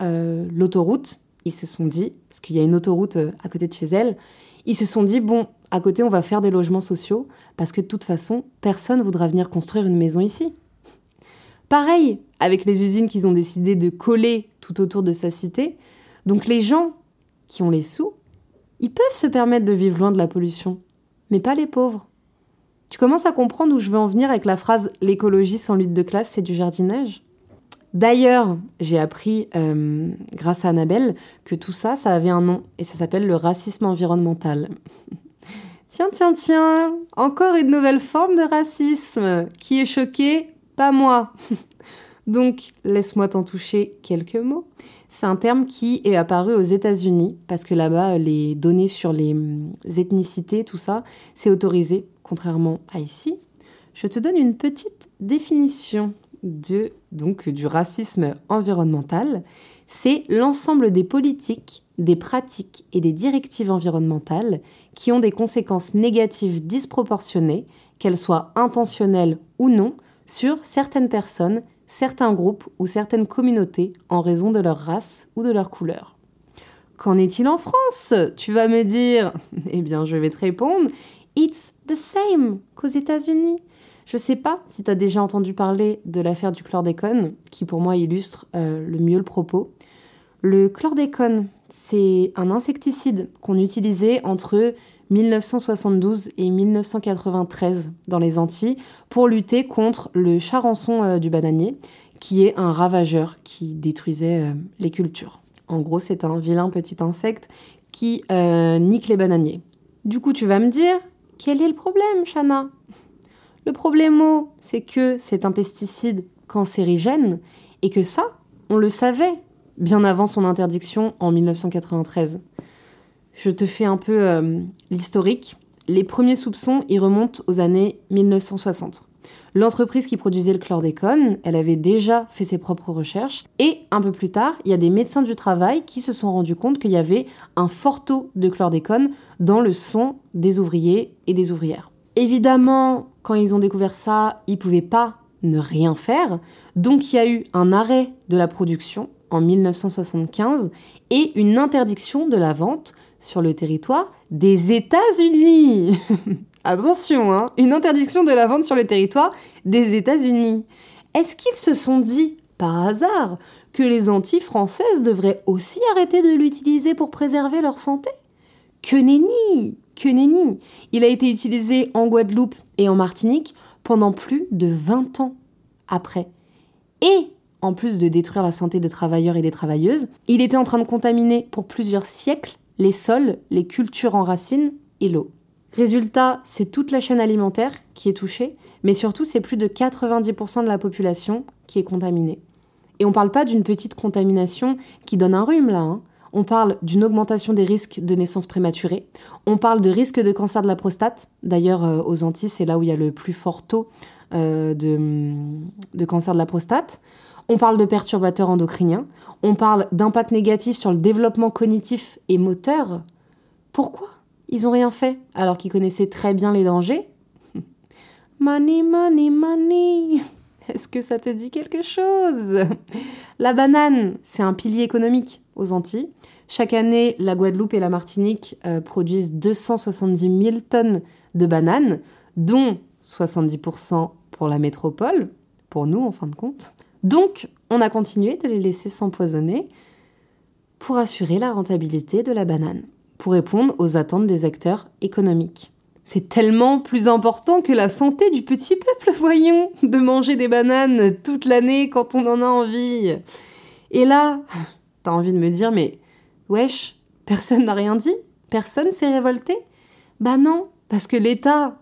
l'autoroute, 0.51 1.19
ils 1.45 1.53
se 1.53 1.67
sont 1.67 1.85
dit, 1.85 2.15
parce 2.29 2.41
qu'il 2.41 2.57
y 2.57 2.59
a 2.59 2.63
une 2.63 2.75
autoroute 2.75 3.19
à 3.45 3.49
côté 3.51 3.69
de 3.69 3.73
chez 3.73 3.87
elle, 3.87 4.17
ils 4.65 4.77
se 4.77 4.87
sont 4.87 5.03
dit, 5.03 5.21
bon, 5.21 5.47
à 5.71 5.81
côté, 5.81 6.03
on 6.03 6.09
va 6.09 6.23
faire 6.23 6.41
des 6.41 6.51
logements 6.51 6.81
sociaux, 6.81 7.29
parce 7.59 7.71
que 7.71 7.83
de 7.83 7.87
toute 7.87 8.05
façon, 8.05 8.45
personne 8.63 9.03
voudra 9.03 9.29
venir 9.29 9.51
construire 9.51 9.87
une 9.87 9.99
maison 9.99 10.21
ici. 10.21 10.55
Pareil 11.69 12.21
avec 12.41 12.65
les 12.65 12.83
usines 12.83 13.09
qu'ils 13.09 13.27
ont 13.27 13.33
décidé 13.33 13.77
de 13.77 13.89
coller 13.89 14.49
tout 14.61 14.81
autour 14.81 15.03
de 15.03 15.13
sa 15.13 15.31
cité. 15.31 15.77
Donc 16.27 16.47
les 16.47 16.61
gens 16.61 16.93
qui 17.53 17.63
ont 17.63 17.69
les 17.69 17.83
sous, 17.83 18.15
ils 18.81 18.91
peuvent 18.91 19.05
se 19.15 19.27
permettre 19.27 19.67
de 19.67 19.75
vivre 19.75 19.99
loin 19.99 20.11
de 20.11 20.17
la 20.17 20.27
pollution, 20.27 20.81
mais 21.31 21.39
pas 21.39 21.55
les 21.55 21.67
pauvres. 21.67 22.09
Tu 22.89 22.99
commences 22.99 23.27
à 23.27 23.33
comprendre 23.33 23.75
où 23.75 23.79
je 23.79 23.91
veux 23.91 23.99
en 23.99 24.07
venir 24.07 24.31
avec 24.31 24.47
la 24.47 24.57
phrase 24.57 24.91
l'écologie 25.03 25.59
sans 25.59 25.75
lutte 25.75 25.93
de 25.93 26.01
classe, 26.01 26.31
c'est 26.31 26.41
du 26.41 26.55
jardinage 26.55 27.23
D'ailleurs, 27.93 28.57
j'ai 28.81 28.99
appris, 28.99 29.51
euh, 29.55 30.09
grâce 30.33 30.65
à 30.65 30.71
Annabelle, 30.71 31.15
que 31.45 31.55
tout 31.55 31.73
ça, 31.73 31.95
ça 31.95 32.15
avait 32.15 32.31
un 32.31 32.41
nom, 32.41 32.63
et 32.79 32.85
ça 32.85 32.97
s'appelle 32.97 33.27
le 33.27 33.37
racisme 33.37 33.85
environnemental. 33.85 34.71
tiens, 35.91 36.09
tiens, 36.11 36.33
tiens, 36.33 36.95
encore 37.19 37.55
une 37.57 37.69
nouvelle 37.69 38.01
forme 38.01 38.35
de 38.35 38.49
racisme. 38.49 39.47
Qui 39.61 39.83
est 39.83 39.87
choqué 39.87 40.55
Pas 40.75 40.91
moi. 40.91 41.35
Donc, 42.27 42.73
laisse-moi 42.85 43.29
t'en 43.29 43.43
toucher 43.43 43.99
quelques 44.03 44.37
mots. 44.37 44.67
C'est 45.15 45.27
un 45.27 45.37
terme 45.37 45.67
qui 45.67 46.01
est 46.05 46.17
apparu 46.17 46.55
aux 46.55 46.63
États-Unis 46.63 47.37
parce 47.47 47.65
que 47.65 47.75
là-bas, 47.75 48.17
les 48.17 48.55
données 48.55 48.89
sur 48.89 49.13
les 49.13 49.33
hum, 49.33 49.75
ethnicités, 49.85 50.65
tout 50.65 50.79
ça, 50.79 51.05
c'est 51.35 51.51
autorisé, 51.51 52.07
contrairement 52.23 52.81
à 52.91 52.99
ici. 52.99 53.37
Je 53.93 54.07
te 54.07 54.19
donne 54.19 54.39
une 54.39 54.57
petite 54.57 55.11
définition 55.21 56.15
de, 56.43 56.93
du 57.13 57.67
racisme 57.67 58.33
environnemental. 58.49 59.43
C'est 59.87 60.25
l'ensemble 60.31 60.91
des 60.91 61.05
politiques, 61.05 61.85
des 61.99 62.17
pratiques 62.17 62.87
et 62.95 63.03
des 63.03 63.13
directives 63.13 63.71
environnementales 63.71 64.63
qui 64.95 65.13
ont 65.13 65.21
des 65.21 65.31
conséquences 65.31 65.93
négatives 65.93 66.67
disproportionnées, 66.67 67.67
qu'elles 67.99 68.17
soient 68.17 68.51
intentionnelles 68.57 69.37
ou 69.59 69.69
non, 69.69 69.95
sur 70.25 70.57
certaines 70.63 71.11
personnes, 71.11 71.63
certains 71.93 72.33
groupes 72.33 72.65
ou 72.79 72.87
certaines 72.87 73.27
communautés 73.27 73.93
en 74.09 74.23
raison 74.23 74.51
de 74.51 74.61
leur 74.61 74.79
race 74.79 75.29
ou 75.37 75.43
de 75.43 75.53
leur 75.53 75.69
couleur. 75.69 76.17
Qu'en 76.97 77.19
est-il 77.19 77.47
en 77.47 77.59
France? 77.59 78.15
Tu 78.37 78.53
vas 78.53 78.67
me 78.67 78.83
dire. 78.83 79.33
Eh 79.71 79.83
bien, 79.83 80.07
je 80.07 80.17
vais 80.17 80.31
te 80.31 80.39
répondre. 80.39 80.91
It's 81.37 81.75
the 81.87 81.95
same 81.95 82.61
qu'aux 82.75 82.89
États-Unis. 82.89 83.59
Je 84.07 84.17
sais 84.17 84.37
pas 84.37 84.61
si 84.67 84.83
tu 84.83 84.91
as 84.91 84.95
déjà 84.95 85.23
entendu 85.23 85.53
parler 85.53 86.01
de 86.05 86.21
l'affaire 86.21 86.53
du 86.53 86.63
chlordécone, 86.63 87.35
qui 87.51 87.65
pour 87.65 87.81
moi 87.81 87.97
illustre 87.97 88.47
euh, 88.57 88.87
le 88.87 88.99
mieux 88.99 89.19
le 89.19 89.23
propos. 89.23 89.73
Le 90.45 90.69
chlordécone, 90.69 91.47
c'est 91.69 92.33
un 92.35 92.51
insecticide 92.51 93.31
qu'on 93.41 93.57
utilisait 93.57 94.25
entre 94.25 94.75
1972 95.11 96.33
et 96.37 96.51
1993 96.51 97.93
dans 98.09 98.19
les 98.19 98.41
Antilles 98.41 98.77
pour 99.09 99.29
lutter 99.29 99.69
contre 99.69 100.11
le 100.15 100.41
charançon 100.41 101.05
euh, 101.05 101.19
du 101.21 101.31
bananier, 101.31 101.77
qui 102.19 102.45
est 102.45 102.59
un 102.59 102.73
ravageur 102.73 103.39
qui 103.45 103.75
détruisait 103.75 104.41
euh, 104.41 104.53
les 104.81 104.91
cultures. 104.91 105.43
En 105.69 105.79
gros, 105.79 106.01
c'est 106.01 106.25
un 106.25 106.41
vilain 106.41 106.71
petit 106.71 106.97
insecte 106.99 107.49
qui 107.93 108.25
euh, 108.33 108.81
nique 108.81 109.07
les 109.07 109.17
bananiers. 109.17 109.61
Du 110.05 110.19
coup, 110.19 110.33
tu 110.33 110.47
vas 110.47 110.59
me 110.59 110.71
dire, 110.71 110.97
quel 111.39 111.63
est 111.63 111.69
le 111.69 111.75
problème, 111.75 112.25
Shana 112.25 112.69
Le 113.65 113.73
problème, 113.73 114.21
c'est 114.59 114.81
que 114.81 115.19
c'est 115.21 115.45
un 115.45 115.53
pesticide 115.53 116.25
cancérigène 116.49 117.39
et 117.83 117.91
que 117.91 118.03
ça, 118.03 118.25
on 118.71 118.77
le 118.77 118.89
savait 118.89 119.41
bien 119.83 120.05
avant 120.05 120.27
son 120.27 120.45
interdiction 120.45 121.13
en 121.21 121.33
1993. 121.33 122.41
je 123.35 123.51
te 123.51 123.67
fais 123.67 123.85
un 123.85 123.97
peu 123.97 124.21
euh, 124.21 124.61
l'historique. 124.91 125.57
Les 125.89 126.05
premiers 126.05 126.37
soupçons, 126.37 126.85
ils 126.89 127.01
remontent 127.01 127.43
aux 127.49 127.59
années 127.59 127.99
1960. 128.11 129.03
L'entreprise 129.55 130.07
qui 130.07 130.17
produisait 130.17 130.53
le 130.53 130.59
chlordécone, 130.59 131.39
elle 131.43 131.57
avait 131.57 131.77
déjà 131.77 132.27
fait 132.31 132.45
ses 132.45 132.59
propres 132.59 132.93
recherches. 132.93 133.45
Et 133.59 133.81
un 133.91 134.01
peu 134.01 134.13
plus 134.13 134.31
tard, 134.31 134.55
il 134.65 134.71
y 134.71 134.75
a 134.75 134.79
des 134.79 134.89
médecins 134.89 135.23
du 135.23 135.35
travail 135.35 135.83
qui 135.85 136.01
se 136.01 136.13
sont 136.13 136.33
rendus 136.33 136.55
compte 136.55 136.79
qu'il 136.79 136.93
y 136.93 136.97
avait 136.97 137.27
un 137.57 137.69
fort 137.69 138.05
taux 138.05 138.31
de 138.37 138.49
chlordécone 138.49 139.11
dans 139.41 139.61
le 139.61 139.73
sang 139.73 140.21
des 140.33 140.59
ouvriers 140.59 141.15
et 141.27 141.35
des 141.35 141.51
ouvrières. 141.51 141.91
Évidemment, 142.15 143.09
quand 143.23 143.35
ils 143.35 143.55
ont 143.55 143.59
découvert 143.59 143.95
ça, 143.95 144.43
ils 144.47 144.55
ne 144.55 144.59
pouvaient 144.59 144.81
pas 144.81 145.17
ne 145.43 145.59
rien 145.59 145.95
faire. 145.95 146.39
Donc 146.77 147.13
il 147.13 147.17
y 147.17 147.19
a 147.19 147.29
eu 147.29 147.45
un 147.53 147.73
arrêt 147.73 148.11
de 148.29 148.37
la 148.37 148.49
production 148.49 149.09
en 149.33 149.41
1975 149.41 150.71
et 151.11 151.33
une 151.39 151.59
interdiction 151.59 152.29
de 152.29 152.37
la 152.37 152.53
vente 152.53 152.95
sur 153.19 153.43
le 153.43 153.55
territoire 153.55 154.13
des 154.31 154.73
États-Unis. 154.73 155.99
Attention, 156.65 157.33
hein, 157.33 157.51
une 157.59 157.73
interdiction 157.73 158.23
de 158.23 158.33
la 158.33 158.47
vente 158.47 158.65
sur 158.65 158.77
le 158.77 158.87
territoire 158.87 159.33
des 159.65 159.97
États-Unis. 159.97 160.65
Est-ce 161.15 161.35
qu'ils 161.35 161.57
se 161.57 161.75
sont 161.75 161.99
dit, 161.99 162.39
par 162.59 162.87
hasard, 162.87 163.39
que 163.73 163.83
les 163.83 164.09
Antilles 164.09 164.41
françaises 164.41 165.03
devraient 165.03 165.43
aussi 165.47 165.81
arrêter 165.93 166.23
de 166.23 166.37
l'utiliser 166.37 166.95
pour 166.95 167.11
préserver 167.11 167.61
leur 167.61 167.79
santé? 167.79 168.11
Que 168.83 168.97
nenni 168.97 169.79
Que 169.95 170.09
nenni 170.09 170.61
Il 170.93 171.05
a 171.05 171.09
été 171.09 171.31
utilisé 171.31 171.91
en 171.95 172.07
Guadeloupe 172.07 172.55
et 172.79 172.89
en 172.89 172.95
Martinique 172.95 173.55
pendant 173.83 174.13
plus 174.13 174.47
de 174.51 174.69
20 174.69 175.21
ans 175.21 175.35
après. 175.89 176.29
Et 177.01 177.32
en 177.63 177.73
plus 177.73 177.99
de 177.99 178.09
détruire 178.09 178.43
la 178.43 178.53
santé 178.53 178.81
des 178.81 178.89
travailleurs 178.89 179.37
et 179.37 179.43
des 179.43 179.53
travailleuses, 179.53 180.09
il 180.29 180.43
était 180.43 180.57
en 180.57 180.65
train 180.65 180.79
de 180.79 180.85
contaminer 180.85 181.49
pour 181.51 181.65
plusieurs 181.67 182.05
siècles 182.05 182.59
les 182.79 182.93
sols, 182.93 183.39
les 183.51 183.67
cultures 183.67 184.17
en 184.17 184.25
racines 184.25 184.73
et 185.01 185.09
l'eau. 185.09 185.31
Résultat, 185.73 186.41
c'est 186.45 186.71
toute 186.71 186.91
la 186.91 187.01
chaîne 187.01 187.21
alimentaire 187.21 187.73
qui 187.95 188.09
est 188.09 188.15
touchée, 188.15 188.57
mais 188.83 188.93
surtout 188.93 189.25
c'est 189.25 189.41
plus 189.41 189.57
de 189.57 189.69
90% 189.69 190.63
de 190.63 190.67
la 190.67 190.79
population 190.79 191.45
qui 191.67 191.79
est 191.79 191.85
contaminée. 191.85 192.41
Et 192.99 193.05
on 193.05 193.09
ne 193.09 193.15
parle 193.15 193.31
pas 193.31 193.45
d'une 193.45 193.63
petite 193.63 193.95
contamination 193.95 194.77
qui 195.07 195.17
donne 195.17 195.35
un 195.35 195.45
rhume 195.45 195.69
là, 195.69 195.81
hein. 195.81 196.03
on 196.33 196.45
parle 196.45 196.77
d'une 196.83 197.05
augmentation 197.05 197.53
des 197.53 197.65
risques 197.65 198.01
de 198.01 198.15
naissance 198.15 198.47
prématurée, 198.47 199.07
on 199.47 199.57
parle 199.57 199.81
de 199.81 199.91
risque 199.91 200.21
de 200.21 200.33
cancer 200.33 200.61
de 200.61 200.67
la 200.67 200.77
prostate, 200.77 201.29
d'ailleurs 201.43 201.85
euh, 201.85 202.03
aux 202.05 202.23
Antilles 202.23 202.51
c'est 202.51 202.67
là 202.67 202.79
où 202.79 202.83
il 202.83 202.91
y 202.91 202.93
a 202.93 202.97
le 202.97 203.13
plus 203.13 203.33
fort 203.33 203.63
taux 203.63 203.89
euh, 204.35 204.75
de, 204.75 205.33
de 205.95 206.05
cancer 206.05 206.35
de 206.35 206.39
la 206.39 206.47
prostate, 206.47 207.01
on 207.49 207.59
parle 207.59 207.77
de 207.77 207.85
perturbateurs 207.85 208.51
endocriniens, 208.51 209.07
on 209.43 209.55
parle 209.55 209.87
d'impact 209.93 210.31
négatif 210.31 210.77
sur 210.77 210.93
le 210.93 210.99
développement 210.99 211.51
cognitif 211.51 212.19
et 212.29 212.39
moteur. 212.39 213.03
Pourquoi 213.73 214.09
ils 214.49 214.67
ont 214.67 214.71
rien 214.71 214.91
fait 214.91 215.19
alors 215.35 215.59
qu'ils 215.59 215.73
connaissaient 215.73 216.09
très 216.09 216.35
bien 216.35 216.53
les 216.53 216.65
dangers? 216.65 217.09
Money, 218.39 218.83
money, 218.83 219.31
money 219.31 220.21
Est-ce 220.69 220.89
que 220.89 221.01
ça 221.01 221.19
te 221.19 221.31
dit 221.31 221.51
quelque 221.51 221.83
chose? 221.83 222.65
La 223.39 223.53
banane, 223.53 224.17
c'est 224.23 224.43
un 224.43 224.55
pilier 224.55 224.83
économique 224.83 225.43
aux 225.57 225.73
Antilles. 225.73 226.11
Chaque 226.49 226.73
année, 226.73 227.17
la 227.19 227.35
Guadeloupe 227.35 227.75
et 227.75 227.81
la 227.81 227.89
Martinique 227.89 228.57
euh, 228.67 228.81
produisent 228.81 229.33
270 229.33 230.43
000 230.45 230.57
tonnes 230.69 231.01
de 231.35 231.47
bananes, 231.47 232.01
dont 232.37 232.79
70% 233.03 234.11
pour 234.31 234.49
la 234.49 234.59
métropole, 234.59 235.31
pour 235.71 235.87
nous 235.87 236.01
en 236.01 236.11
fin 236.11 236.27
de 236.27 236.35
compte. 236.35 236.73
Donc, 237.03 237.49
on 237.71 237.81
a 237.81 237.91
continué 237.91 238.37
de 238.37 238.49
les 238.49 238.61
laisser 238.61 238.89
s'empoisonner 238.89 239.69
pour 240.79 240.97
assurer 240.97 241.39
la 241.39 241.53
rentabilité 241.53 242.23
de 242.23 242.33
la 242.33 242.45
banane 242.45 242.83
pour 243.19 243.35
répondre 243.35 243.75
aux 243.79 243.97
attentes 243.97 244.27
des 244.27 244.45
acteurs 244.45 244.89
économiques. 245.01 245.73
C'est 246.05 246.29
tellement 246.29 246.81
plus 246.81 247.07
important 247.07 247.63
que 247.63 247.73
la 247.73 247.89
santé 247.89 248.31
du 248.31 248.43
petit 248.43 248.75
peuple, 248.75 249.13
voyons, 249.17 249.71
de 249.83 249.99
manger 249.99 250.35
des 250.35 250.49
bananes 250.49 251.17
toute 251.23 251.45
l'année 251.45 251.89
quand 251.89 252.15
on 252.15 252.27
en 252.27 252.43
a 252.43 252.47
envie. 252.47 253.17
Et 253.93 254.05
là, 254.05 254.41
t'as 255.03 255.13
envie 255.13 255.33
de 255.33 255.39
me 255.39 255.51
dire, 255.51 255.71
mais 255.71 255.99
wesh, 256.49 256.97
personne 257.25 257.65
n'a 257.65 257.75
rien 257.75 257.95
dit? 257.95 258.17
Personne 258.51 258.91
s'est 258.91 259.11
révolté? 259.11 259.57
Bah 260.21 260.37
non, 260.37 260.67
parce 260.89 261.07
que 261.07 261.17
l'État, 261.17 261.79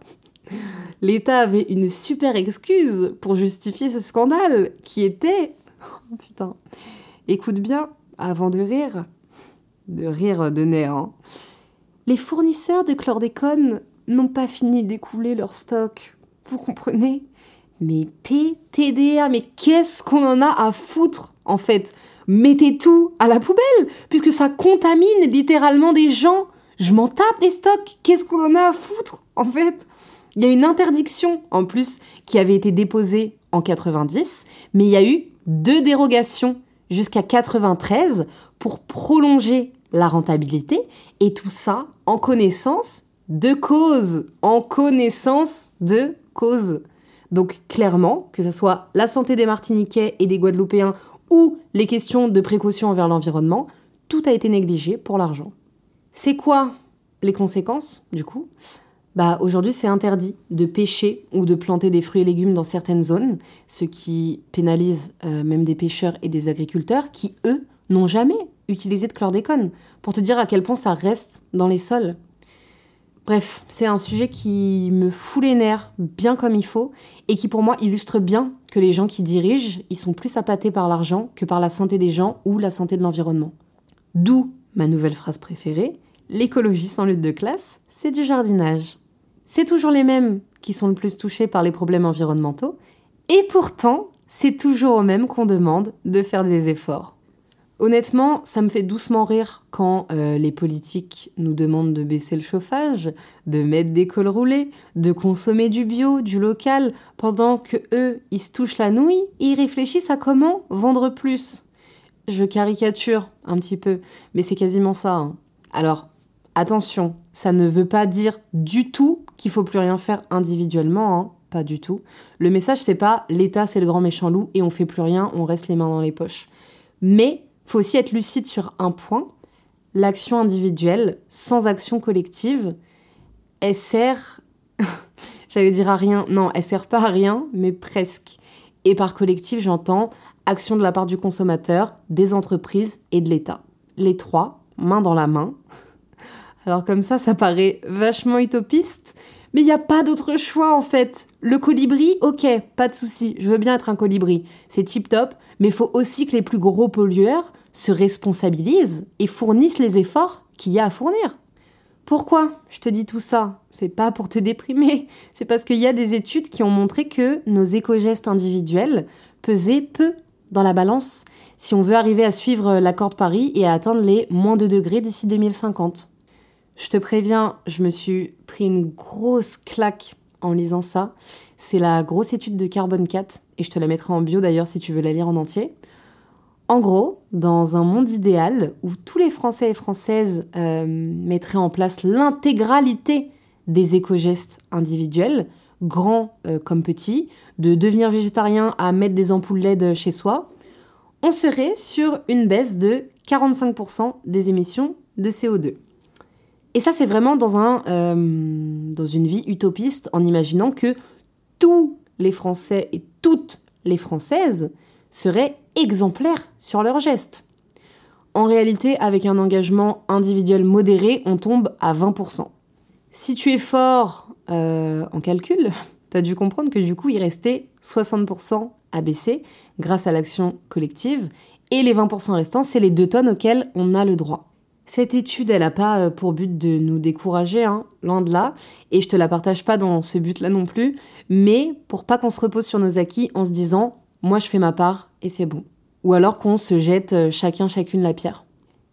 l'État 1.03 1.41
avait 1.41 1.67
une 1.69 1.89
super 1.89 2.37
excuse 2.37 3.15
pour 3.21 3.37
justifier 3.37 3.91
ce 3.91 4.01
scandale, 4.01 4.73
qui 4.85 5.05
était... 5.05 5.55
Oh 5.83 6.17
putain, 6.17 6.57
écoute 7.29 7.61
bien, 7.61 7.91
avant 8.19 8.51
de 8.51 8.61
rire, 8.61 9.07
de 9.89 10.07
rire 10.07 10.53
de 10.53 10.65
nerfs. 10.65 10.95
Hein. 10.95 11.13
Les 12.07 12.17
fournisseurs 12.17 12.85
de 12.85 12.93
chlordécone 12.93 13.81
n'ont 14.09 14.29
pas 14.29 14.47
fini 14.47 14.85
d'écouler 14.85 15.35
leur 15.35 15.55
stock. 15.55 16.17
Vous 16.47 16.59
comprenez? 16.59 17.23
Mais 17.81 18.09
PTDA, 18.23 19.29
mais 19.31 19.41
qu'est-ce 19.41 20.03
qu'on 20.03 20.25
en 20.25 20.43
a 20.43 20.67
à 20.67 20.73
foutre 20.73 21.33
en 21.45 21.57
fait? 21.57 21.95
Mettez 22.27 22.77
tout 22.77 23.15
à 23.19 23.27
la 23.27 23.41
poubelle, 23.41 23.87
puisque 24.09 24.33
ça 24.33 24.49
contamine 24.49 25.23
littéralement 25.29 25.93
des 25.93 26.11
gens. 26.11 26.47
Je 26.79 26.93
m'en 26.93 27.09
tape 27.09 27.41
des 27.41 27.51
stocks. 27.51 27.99
Qu'est-ce 28.03 28.25
qu'on 28.25 28.45
en 28.45 28.55
a 28.55 28.69
à 28.69 28.73
foutre 28.73 29.25
en 29.37 29.45
fait? 29.45 29.87
Il 30.37 30.43
y 30.43 30.47
a 30.47 30.53
une 30.53 30.65
interdiction 30.65 31.43
en 31.51 31.65
plus 31.65 32.01
qui 32.27 32.39
avait 32.39 32.55
été 32.55 32.73
déposée 32.73 33.37
en 33.53 33.63
90, 33.63 34.45
mais 34.75 34.85
il 34.85 34.91
y 34.91 34.97
a 34.97 35.05
eu 35.05 35.25
deux 35.47 35.83
dérogations 35.83 36.57
jusqu'à 36.91 37.23
93 37.23 38.27
pour 38.59 38.81
prolonger 38.81 39.73
la 39.93 40.09
rentabilité, 40.09 40.81
et 41.19 41.35
tout 41.35 41.51
ça 41.51 41.87
en 42.07 42.19
connaissance 42.19 43.05
de 43.29 43.55
cause, 43.55 44.27
en 44.43 44.61
connaissance 44.61 45.73
de 45.81 46.17
cause. 46.33 46.83
Donc 47.33 47.61
clairement, 47.69 48.29
que 48.33 48.43
ce 48.43 48.51
soit 48.51 48.89
la 48.95 49.07
santé 49.07 49.37
des 49.37 49.47
Martiniquais 49.47 50.17
et 50.19 50.27
des 50.27 50.39
Guadeloupéens 50.39 50.95
ou 51.31 51.59
les 51.75 51.87
questions 51.87 52.29
de 52.29 52.41
précaution 52.41 52.89
envers 52.89 53.09
l'environnement, 53.09 53.69
tout 54.09 54.23
a 54.27 54.33
été 54.33 54.49
négligé 54.49 54.97
pour 54.97 55.17
l'argent. 55.19 55.53
C'est 56.13 56.37
quoi 56.37 56.73
les 57.23 57.33
conséquences, 57.33 58.05
du 58.13 58.25
coup? 58.25 58.49
Bah, 59.17 59.39
Aujourd'hui, 59.41 59.73
c'est 59.73 59.87
interdit 59.87 60.35
de 60.51 60.67
pêcher 60.67 61.25
ou 61.33 61.45
de 61.45 61.55
planter 61.55 61.91
des 61.91 62.03
fruits 62.03 62.23
et 62.23 62.25
légumes 62.25 62.55
dans 62.55 62.65
certaines 62.65 63.03
zones, 63.03 63.39
ce 63.67 63.85
qui 63.85 64.41
pénalise 64.53 65.13
euh, 65.25 65.45
même 65.45 65.65
des 65.65 65.75
pêcheurs 65.75 66.15
et 66.23 66.29
des 66.29 66.49
agriculteurs 66.49 67.11
qui, 67.11 67.35
eux, 67.47 67.65
n'ont 67.89 68.07
jamais 68.07 68.39
utilisé 68.69 69.09
de 69.09 69.13
chlordécone, 69.13 69.71
pour 70.01 70.13
te 70.13 70.21
dire 70.21 70.39
à 70.39 70.47
quel 70.47 70.63
point 70.63 70.77
ça 70.77 70.95
reste 70.95 71.43
dans 71.53 71.67
les 71.67 71.79
sols. 71.79 72.17
Bref, 73.27 73.65
c'est 73.69 73.87
un 73.87 73.99
sujet 73.99 74.29
qui 74.29 74.89
me 74.93 75.11
fout 75.11 75.43
les 75.43 75.55
nerfs 75.55 75.93
bien 75.99 76.37
comme 76.37 76.55
il 76.55 76.65
faut 76.65 76.91
et 77.29 77.37
qui 77.37 77.49
pour 77.49 77.63
moi 77.63 77.77
illustre 77.81 78.19
bien 78.19 78.53
que 78.71 78.81
les 78.81 78.93
gens 78.93 79.07
qui 79.07 79.23
dirigent, 79.23 79.83
ils 79.91 79.97
sont 79.97 80.13
plus 80.13 80.37
appâtés 80.37 80.71
par 80.71 80.89
l'argent 80.89 81.31
que 81.35 81.45
par 81.45 81.61
la 81.61 81.69
santé 81.69 81.99
des 81.99 82.11
gens 82.11 82.41
ou 82.45 82.59
la 82.59 82.71
santé 82.71 82.97
de 82.97 83.03
l'environnement. 83.03 83.53
D'où 84.15 84.53
ma 84.75 84.87
nouvelle 84.87 85.15
phrase 85.15 85.39
préférée, 85.39 85.99
l'écologie 86.29 86.89
sans 86.89 87.05
lutte 87.05 87.21
de 87.21 87.31
classe, 87.31 87.81
c'est 87.89 88.11
du 88.11 88.25
jardinage. 88.25 88.97
C'est 89.53 89.65
toujours 89.65 89.91
les 89.91 90.05
mêmes 90.05 90.43
qui 90.61 90.73
sont 90.73 90.87
le 90.87 90.95
plus 90.95 91.17
touchés 91.17 91.49
par 91.49 91.65
les 91.65 91.73
problèmes 91.73 92.07
environnementaux 92.07 92.79
et 93.29 93.49
pourtant, 93.51 94.07
c'est 94.29 94.57
toujours 94.57 94.95
aux 94.95 95.03
mêmes 95.03 95.27
qu'on 95.27 95.45
demande 95.45 95.93
de 96.05 96.23
faire 96.23 96.45
des 96.45 96.69
efforts. 96.69 97.17
Honnêtement, 97.81 98.43
ça 98.45 98.63
me 98.63 98.69
fait 98.69 98.85
doucement 98.85 99.25
rire 99.25 99.65
quand 99.73 100.07
euh, 100.13 100.39
les 100.39 100.53
politiques 100.53 101.33
nous 101.37 101.53
demandent 101.53 101.93
de 101.93 102.05
baisser 102.05 102.37
le 102.37 102.43
chauffage, 102.43 103.13
de 103.49 103.65
mettre 103.65 103.91
des 103.91 104.07
cols 104.07 104.29
roulés, 104.29 104.71
de 104.95 105.11
consommer 105.11 105.69
du 105.69 105.85
bio, 105.85 106.21
du 106.21 106.39
local, 106.39 106.93
pendant 107.17 107.59
que 107.59 107.79
eux, 107.93 108.21
ils 108.31 108.39
se 108.39 108.53
touchent 108.53 108.79
la 108.79 108.93
nouille 108.93 109.25
et 109.41 109.47
ils 109.47 109.61
réfléchissent 109.61 110.11
à 110.11 110.17
comment 110.17 110.63
vendre 110.71 111.09
plus. 111.09 111.65
Je 112.29 112.45
caricature 112.45 113.29
un 113.45 113.57
petit 113.57 113.77
peu, 113.77 113.99
mais 114.33 114.45
c'est 114.45 114.55
quasiment 114.55 114.95
ça. 114.95 115.17
Hein. 115.17 115.37
Alors, 115.73 116.07
attention, 116.55 117.17
ça 117.33 117.51
ne 117.51 117.67
veut 117.67 117.89
pas 117.89 118.07
dire 118.07 118.39
du 118.53 118.93
tout 118.93 119.25
qu'il 119.41 119.51
faut 119.51 119.65
plus 119.65 119.79
rien 119.79 119.97
faire 119.97 120.23
individuellement, 120.29 121.19
hein. 121.19 121.31
pas 121.49 121.65
du 121.65 121.81
tout. 121.81 122.03
Le 122.39 122.51
message, 122.51 122.83
c'est 122.83 122.95
pas 122.95 123.25
l'État, 123.31 123.67
c'est 123.67 123.81
le 123.81 123.87
grand 123.87 124.03
méchant 124.03 124.29
loup 124.29 124.51
et 124.53 124.61
on 124.61 124.69
fait 124.69 124.85
plus 124.85 125.01
rien, 125.01 125.31
on 125.33 125.47
reste 125.47 125.69
les 125.69 125.77
mains 125.77 125.89
dans 125.89 126.03
les 126.03 126.13
poches. 126.13 126.51
Mais 127.01 127.47
faut 127.65 127.79
aussi 127.79 127.97
être 127.97 128.13
lucide 128.13 128.47
sur 128.47 128.75
un 128.79 128.91
point. 128.91 129.29
L'action 129.95 130.39
individuelle, 130.39 131.21
sans 131.31 131.67
action 131.67 132.01
collective, 132.01 132.75
elle 133.61 133.75
sert, 133.75 134.43
j'allais 135.49 135.71
dire 135.71 135.89
à 135.89 135.97
rien, 135.97 136.27
non, 136.29 136.51
elle 136.55 136.63
sert 136.63 136.87
pas 136.87 137.01
à 137.03 137.09
rien, 137.09 137.47
mais 137.55 137.73
presque. 137.73 138.37
Et 138.85 138.95
par 138.95 139.15
collectif, 139.15 139.61
j'entends 139.61 140.11
action 140.45 140.77
de 140.77 140.83
la 140.83 140.93
part 140.93 141.07
du 141.07 141.17
consommateur, 141.17 141.95
des 142.11 142.35
entreprises 142.35 143.01
et 143.11 143.23
de 143.23 143.31
l'État. 143.31 143.63
Les 143.97 144.19
trois, 144.19 144.61
main 144.77 145.01
dans 145.01 145.15
la 145.15 145.27
main. 145.27 145.55
Alors 146.71 146.85
comme 146.85 147.03
ça, 147.03 147.19
ça 147.19 147.35
paraît 147.35 147.81
vachement 147.85 148.39
utopiste, 148.39 149.17
mais 149.53 149.61
il 149.61 149.65
n'y 149.65 149.73
a 149.73 149.79
pas 149.79 150.05
d'autre 150.05 150.37
choix 150.37 150.77
en 150.77 150.83
fait. 150.83 151.27
Le 151.41 151.59
colibri, 151.59 152.15
ok, 152.21 152.47
pas 152.77 152.87
de 152.87 152.95
souci, 152.95 153.35
je 153.41 153.51
veux 153.51 153.59
bien 153.59 153.75
être 153.75 153.89
un 153.89 153.97
colibri, 153.97 154.45
c'est 154.69 154.85
tip 154.85 155.09
top, 155.09 155.35
mais 155.59 155.67
il 155.67 155.75
faut 155.75 155.91
aussi 155.95 156.29
que 156.29 156.33
les 156.33 156.43
plus 156.43 156.61
gros 156.61 156.87
pollueurs 156.87 157.51
se 157.73 157.91
responsabilisent 157.91 159.05
et 159.19 159.27
fournissent 159.27 159.81
les 159.81 159.99
efforts 159.99 160.45
qu'il 160.57 160.71
y 160.71 160.79
a 160.79 160.85
à 160.85 160.91
fournir. 160.91 161.35
Pourquoi 162.05 162.61
je 162.69 162.79
te 162.79 162.89
dis 162.89 163.05
tout 163.05 163.19
ça? 163.19 163.63
C'est 163.71 163.89
pas 163.89 164.13
pour 164.13 164.29
te 164.29 164.39
déprimer, 164.39 165.09
c'est 165.35 165.47
parce 165.47 165.65
qu'il 165.65 165.79
y 165.79 165.89
a 165.89 165.93
des 165.93 166.15
études 166.15 166.51
qui 166.51 166.63
ont 166.63 166.71
montré 166.71 167.09
que 167.09 167.43
nos 167.51 167.65
éco-gestes 167.65 168.29
individuels 168.29 169.07
pesaient 169.43 169.83
peu 169.83 170.13
dans 170.53 170.63
la 170.63 170.73
balance 170.73 171.25
si 171.57 171.75
on 171.75 171.83
veut 171.83 171.97
arriver 171.97 172.25
à 172.25 172.31
suivre 172.31 172.79
l'accord 172.79 173.11
de 173.11 173.17
Paris 173.17 173.51
et 173.57 173.67
à 173.67 173.73
atteindre 173.73 174.03
les 174.03 174.29
moins 174.31 174.57
de 174.57 174.69
degrés 174.69 175.01
d'ici 175.01 175.27
2050. 175.27 176.11
Je 176.81 176.89
te 176.89 176.97
préviens, 176.97 177.57
je 177.67 177.83
me 177.83 177.91
suis 177.91 178.33
pris 178.47 178.65
une 178.65 178.89
grosse 178.89 179.59
claque 179.59 180.15
en 180.41 180.55
lisant 180.55 180.81
ça. 180.81 181.15
C'est 181.59 181.79
la 181.79 182.03
grosse 182.03 182.33
étude 182.33 182.57
de 182.57 182.67
Carbone 182.67 183.07
4 183.07 183.43
et 183.59 183.63
je 183.63 183.69
te 183.69 183.79
la 183.79 183.87
mettrai 183.87 184.15
en 184.15 184.23
bio 184.23 184.41
d'ailleurs 184.41 184.67
si 184.67 184.81
tu 184.81 184.95
veux 184.95 185.03
la 185.03 185.13
lire 185.13 185.29
en 185.29 185.37
entier. 185.37 185.75
En 186.69 186.81
gros, 186.81 187.21
dans 187.33 187.77
un 187.77 187.85
monde 187.85 188.09
idéal 188.09 188.73
où 188.83 188.97
tous 188.97 189.19
les 189.19 189.29
Français 189.29 189.71
et 189.71 189.75
Françaises 189.75 190.47
euh, 190.57 190.87
mettraient 190.89 191.59
en 191.59 191.69
place 191.69 192.03
l'intégralité 192.03 193.31
des 193.67 193.95
éco-gestes 193.95 194.61
individuels, 194.71 195.49
grands 195.83 196.39
euh, 196.47 196.59
comme 196.59 196.83
petits, 196.83 197.29
de 197.59 197.75
devenir 197.75 198.11
végétarien 198.11 198.75
à 198.79 198.93
mettre 198.93 199.15
des 199.15 199.33
ampoules 199.33 199.61
LED 199.61 199.93
chez 199.93 200.13
soi, 200.13 200.51
on 201.23 201.31
serait 201.31 201.75
sur 201.75 202.21
une 202.29 202.49
baisse 202.49 202.79
de 202.79 203.05
45% 203.29 204.15
des 204.25 204.49
émissions 204.49 204.95
de 205.19 205.29
CO2. 205.29 205.75
Et 206.75 206.81
ça, 206.81 206.93
c'est 206.93 207.07
vraiment 207.07 207.37
euh, 207.89 208.93
dans 208.93 209.07
une 209.07 209.27
vie 209.27 209.45
utopiste, 209.47 210.09
en 210.13 210.25
imaginant 210.25 210.71
que 210.71 210.95
tous 211.59 211.99
les 212.19 212.33
Français 212.33 212.89
et 212.93 213.03
toutes 213.23 213.61
les 213.85 213.97
Françaises 213.97 214.71
seraient 215.11 215.57
exemplaires 215.75 216.49
sur 216.59 216.83
leurs 216.83 217.01
gestes. 217.01 217.47
En 218.35 218.45
réalité, 218.45 218.97
avec 218.99 219.27
un 219.27 219.39
engagement 219.39 220.05
individuel 220.09 220.65
modéré, 220.65 221.23
on 221.27 221.37
tombe 221.37 221.75
à 221.81 221.93
20%. 221.93 222.47
Si 223.13 223.35
tu 223.35 223.51
es 223.53 223.59
fort 223.59 224.29
euh, 224.51 225.05
en 225.13 225.21
calcul, 225.21 225.71
tu 226.11 226.17
as 226.17 226.23
dû 226.23 226.37
comprendre 226.37 226.71
que 226.71 226.79
du 226.79 226.95
coup, 226.95 227.09
il 227.09 227.19
restait 227.19 227.67
60% 227.83 228.71
à 228.93 229.01
baisser 229.01 229.43
grâce 229.81 230.07
à 230.07 230.13
l'action 230.13 230.59
collective, 230.69 231.29
et 231.73 231.83
les 231.83 231.95
20% 231.95 232.33
restants, 232.33 232.65
c'est 232.65 232.81
les 232.81 232.91
deux 232.91 233.09
tonnes 233.09 233.29
auxquelles 233.29 233.71
on 233.75 233.95
a 233.95 234.05
le 234.05 234.17
droit. 234.17 234.50
Cette 234.93 235.15
étude, 235.15 235.51
elle 235.51 235.61
n'a 235.61 235.71
pas 235.71 236.01
euh, 236.01 236.11
pour 236.11 236.33
but 236.33 236.59
de 236.59 236.81
nous 236.81 236.99
décourager, 236.99 237.65
hein, 237.65 237.85
loin 238.03 238.23
de 238.23 238.33
là, 238.33 238.57
et 238.91 239.01
je 239.01 239.09
te 239.09 239.15
la 239.15 239.29
partage 239.29 239.65
pas 239.65 239.77
dans 239.77 240.03
ce 240.03 240.19
but-là 240.19 240.49
non 240.49 240.67
plus, 240.67 240.97
mais 241.29 241.75
pour 241.87 242.03
pas 242.03 242.19
qu'on 242.19 242.31
se 242.31 242.41
repose 242.41 242.67
sur 242.67 242.81
nos 242.81 242.99
acquis 242.99 243.31
en 243.37 243.45
se 243.45 243.53
disant 243.53 243.99
moi 244.23 244.41
je 244.41 244.49
fais 244.49 244.59
ma 244.59 244.73
part 244.73 245.09
et 245.23 245.29
c'est 245.29 245.47
bon. 245.47 245.63
Ou 246.03 246.13
alors 246.13 246.39
qu'on 246.39 246.57
se 246.57 246.81
jette 246.81 247.13
euh, 247.13 247.31
chacun 247.31 247.69
chacune 247.69 248.03
la 248.03 248.15
pierre. 248.15 248.45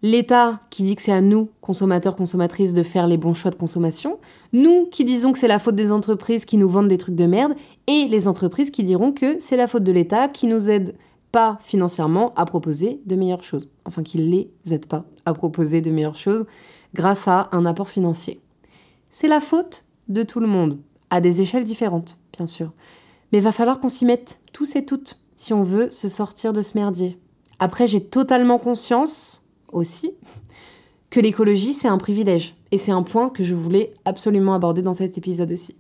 L'État 0.04 0.60
qui 0.70 0.84
dit 0.84 0.96
que 0.96 1.02
c'est 1.02 1.12
à 1.12 1.22
nous, 1.22 1.50
consommateurs, 1.62 2.16
consommatrices, 2.16 2.76
de 2.76 2.84
faire 2.84 3.08
les 3.08 3.18
bons 3.18 3.34
choix 3.34 3.50
de 3.50 3.56
consommation, 3.56 4.20
nous 4.54 4.86
qui 4.92 5.04
disons 5.04 5.32
que 5.32 5.40
c'est 5.40 5.48
la 5.48 5.58
faute 5.58 5.74
des 5.74 5.92
entreprises 5.92 6.46
qui 6.46 6.58
nous 6.58 6.70
vendent 6.70 6.90
des 6.90 7.00
trucs 7.00 7.16
de 7.16 7.26
merde, 7.26 7.56
et 7.88 8.06
les 8.08 8.28
entreprises 8.28 8.70
qui 8.70 8.84
diront 8.84 9.14
que 9.14 9.38
c'est 9.40 9.58
la 9.58 9.66
faute 9.66 9.84
de 9.84 9.92
l'État 9.92 10.28
qui 10.28 10.46
nous 10.46 10.70
aide 10.70 10.96
pas 11.32 11.58
financièrement 11.62 12.34
à 12.36 12.46
proposer 12.46 13.02
de 13.08 13.16
meilleures 13.16 13.44
choses. 13.44 13.72
Enfin, 13.86 14.04
qu'ils 14.04 14.30
les 14.30 14.52
aident 14.72 14.86
pas 14.86 15.06
à 15.28 15.34
proposer 15.34 15.82
de 15.82 15.92
meilleures 15.92 16.16
choses 16.16 16.46
grâce 16.94 17.28
à 17.28 17.50
un 17.52 17.66
apport 17.66 17.90
financier. 17.90 18.40
C'est 19.10 19.28
la 19.28 19.42
faute 19.42 19.84
de 20.08 20.24
tout 20.24 20.40
le 20.40 20.48
monde, 20.48 20.80
à 21.10 21.22
des 21.22 21.42
échelles 21.42 21.66
différentes, 21.66 22.18
bien 22.36 22.48
sûr. 22.48 22.72
Mais 23.32 23.42
va 23.42 23.52
falloir 23.52 23.80
qu'on 23.80 23.90
s'y 23.90 24.06
mette 24.06 24.40
tous 24.54 24.76
et 24.76 24.86
toutes 24.86 25.20
si 25.36 25.54
on 25.54 25.64
veut 25.64 25.92
se 25.92 26.08
sortir 26.08 26.54
de 26.54 26.62
ce 26.62 26.78
merdier. 26.78 27.20
Après, 27.60 27.88
j'ai 27.88 28.04
totalement 28.04 28.58
conscience 28.58 29.46
aussi 29.72 30.14
que 31.10 31.20
l'écologie, 31.20 31.74
c'est 31.74 31.88
un 31.88 31.98
privilège. 31.98 32.56
Et 32.72 32.78
c'est 32.78 32.92
un 32.92 33.04
point 33.04 33.30
que 33.30 33.44
je 33.44 33.54
voulais 33.54 33.94
absolument 34.06 34.54
aborder 34.54 34.82
dans 34.82 34.94
cet 34.94 35.18
épisode 35.18 35.52
aussi. 35.52 35.76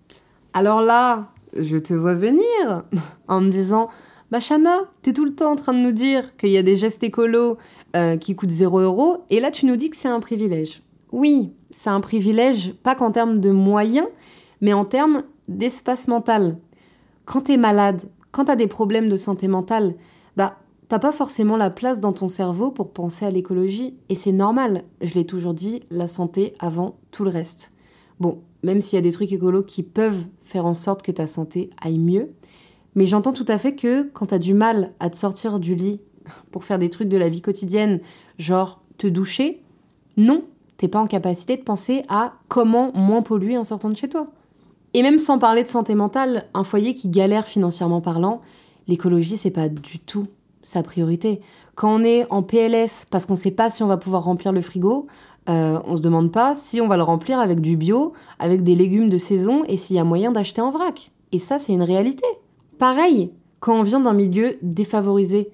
Alors 0.54 0.82
là, 0.82 1.30
je 1.58 1.78
te 1.78 1.94
vois 1.94 2.16
venir 2.16 2.84
en 3.28 3.42
me 3.42 3.50
disant 3.50 3.90
bah 4.32 4.40
Shana, 4.40 4.78
t'es 5.02 5.14
tout 5.14 5.26
le 5.26 5.34
temps 5.34 5.52
en 5.52 5.56
train 5.56 5.74
de 5.74 5.80
nous 5.80 5.92
dire 5.92 6.36
qu'il 6.36 6.50
y 6.50 6.58
a 6.58 6.64
des 6.64 6.76
gestes 6.76 7.04
écolos 7.04 7.58
euh, 7.96 8.18
qui 8.18 8.36
coûtent 8.36 8.50
0 8.50 8.80
euros, 8.80 9.18
et 9.30 9.40
là 9.40 9.52
tu 9.52 9.66
nous 9.66 9.76
dis 9.76 9.90
que 9.90 9.96
c'est 9.96 10.08
un 10.08 10.20
privilège. 10.20 10.84
Oui, 11.12 11.54
c'est 11.72 11.90
un 11.90 12.02
privilège, 12.02 12.74
pas 12.84 12.96
qu'en 12.96 13.12
termes 13.12 13.38
de 13.38 13.52
moyens, 13.52 14.08
mais 14.60 14.74
en 14.74 14.86
termes 14.86 15.24
d'espace 15.48 16.08
mental. 16.08 16.58
Quand 17.26 17.42
t'es 17.42 17.58
malade, 17.58 18.02
quand 18.32 18.46
t'as 18.46 18.56
des 18.56 18.68
problèmes 18.68 19.10
de 19.10 19.16
santé 19.16 19.48
mentale, 19.48 19.96
bah 20.36 20.58
t'as 20.90 21.00
pas 21.00 21.12
forcément 21.12 21.58
la 21.58 21.70
place 21.70 22.00
dans 22.00 22.14
ton 22.14 22.28
cerveau 22.28 22.72
pour 22.72 22.92
penser 22.92 23.26
à 23.26 23.32
l'écologie, 23.32 23.96
et 24.10 24.16
c'est 24.16 24.32
normal. 24.34 24.84
Je 25.02 25.16
l'ai 25.16 25.26
toujours 25.26 25.54
dit, 25.54 25.82
la 25.90 26.08
santé 26.08 26.54
avant 26.60 26.98
tout 27.12 27.24
le 27.24 27.30
reste. 27.30 27.72
Bon, 28.20 28.42
même 28.64 28.82
s'il 28.82 28.98
y 28.98 29.00
a 29.00 29.04
des 29.04 29.12
trucs 29.12 29.32
écolos 29.32 29.64
qui 29.64 29.84
peuvent 29.84 30.26
faire 30.44 30.66
en 30.66 30.74
sorte 30.74 31.02
que 31.02 31.12
ta 31.12 31.28
santé 31.28 31.70
aille 31.82 32.00
mieux, 32.00 32.34
mais 32.98 33.06
j'entends 33.06 33.32
tout 33.32 33.46
à 33.48 33.60
fait 33.60 33.76
que 33.76 34.10
quand 34.12 34.26
t'as 34.26 34.40
du 34.40 34.56
mal 34.56 34.92
à 35.00 35.12
te 35.12 35.16
sortir 35.16 35.60
du 35.60 35.76
lit 35.76 36.02
pour 36.50 36.64
faire 36.64 36.80
des 36.80 36.90
trucs 36.90 37.10
de 37.10 37.18
la 37.18 37.30
vie 37.30 37.44
quotidienne, 37.44 38.00
genre 38.40 38.82
te 38.98 39.06
doucher, 39.06 39.62
non, 40.18 40.44
t'es 40.78 40.88
pas 40.88 41.00
en 41.00 41.06
capacité 41.06 41.58
de 41.58 41.62
penser 41.62 42.02
à 42.10 42.34
comment 42.48 42.92
moins 42.96 43.22
polluer 43.22 43.56
en 43.56 43.64
sortant 43.64 43.92
de 43.92 43.96
chez 43.96 44.10
toi. 44.10 44.26
Et 44.96 45.04
même 45.04 45.20
sans 45.20 45.38
parler 45.38 45.62
de 45.62 45.68
santé 45.68 45.94
mentale, 45.94 46.46
un 46.56 46.64
foyer 46.64 46.96
qui 46.96 47.10
galère 47.10 47.46
financièrement 47.46 48.02
parlant, 48.02 48.42
l'écologie 48.88 49.38
c'est 49.38 49.52
pas 49.52 49.70
du 49.70 50.00
tout 50.00 50.26
sa 50.64 50.82
priorité. 50.82 51.40
Quand 51.76 51.94
on 51.94 52.04
est 52.04 52.26
en 52.32 52.42
PLS 52.42 53.06
parce 53.12 53.28
qu'on 53.28 53.36
sait 53.36 53.52
pas 53.52 53.70
si 53.70 53.84
on 53.84 53.88
va 53.88 53.98
pouvoir 53.98 54.24
remplir 54.24 54.52
le 54.52 54.62
frigo, 54.62 55.06
euh, 55.50 55.80
on 55.86 55.98
se 55.98 56.02
demande 56.02 56.32
pas 56.32 56.56
si 56.56 56.82
on 56.82 56.88
va 56.88 56.98
le 56.98 57.04
remplir 57.04 57.40
avec 57.40 57.62
du 57.62 57.78
bio, 57.78 58.14
avec 58.40 58.64
des 58.64 58.74
légumes 58.74 59.10
de 59.10 59.20
saison 59.20 59.64
et 59.68 59.78
s'il 59.78 59.96
y 59.96 60.00
a 60.00 60.04
moyen 60.04 60.32
d'acheter 60.32 60.62
en 60.62 60.72
vrac. 60.72 61.12
Et 61.32 61.38
ça 61.38 61.60
c'est 61.60 61.74
une 61.74 61.84
réalité. 61.84 62.26
Pareil, 62.80 63.34
quand 63.60 63.80
on 63.80 63.84
vient 63.84 64.00
d'un 64.00 64.14
milieu 64.14 64.58
défavorisé, 64.62 65.52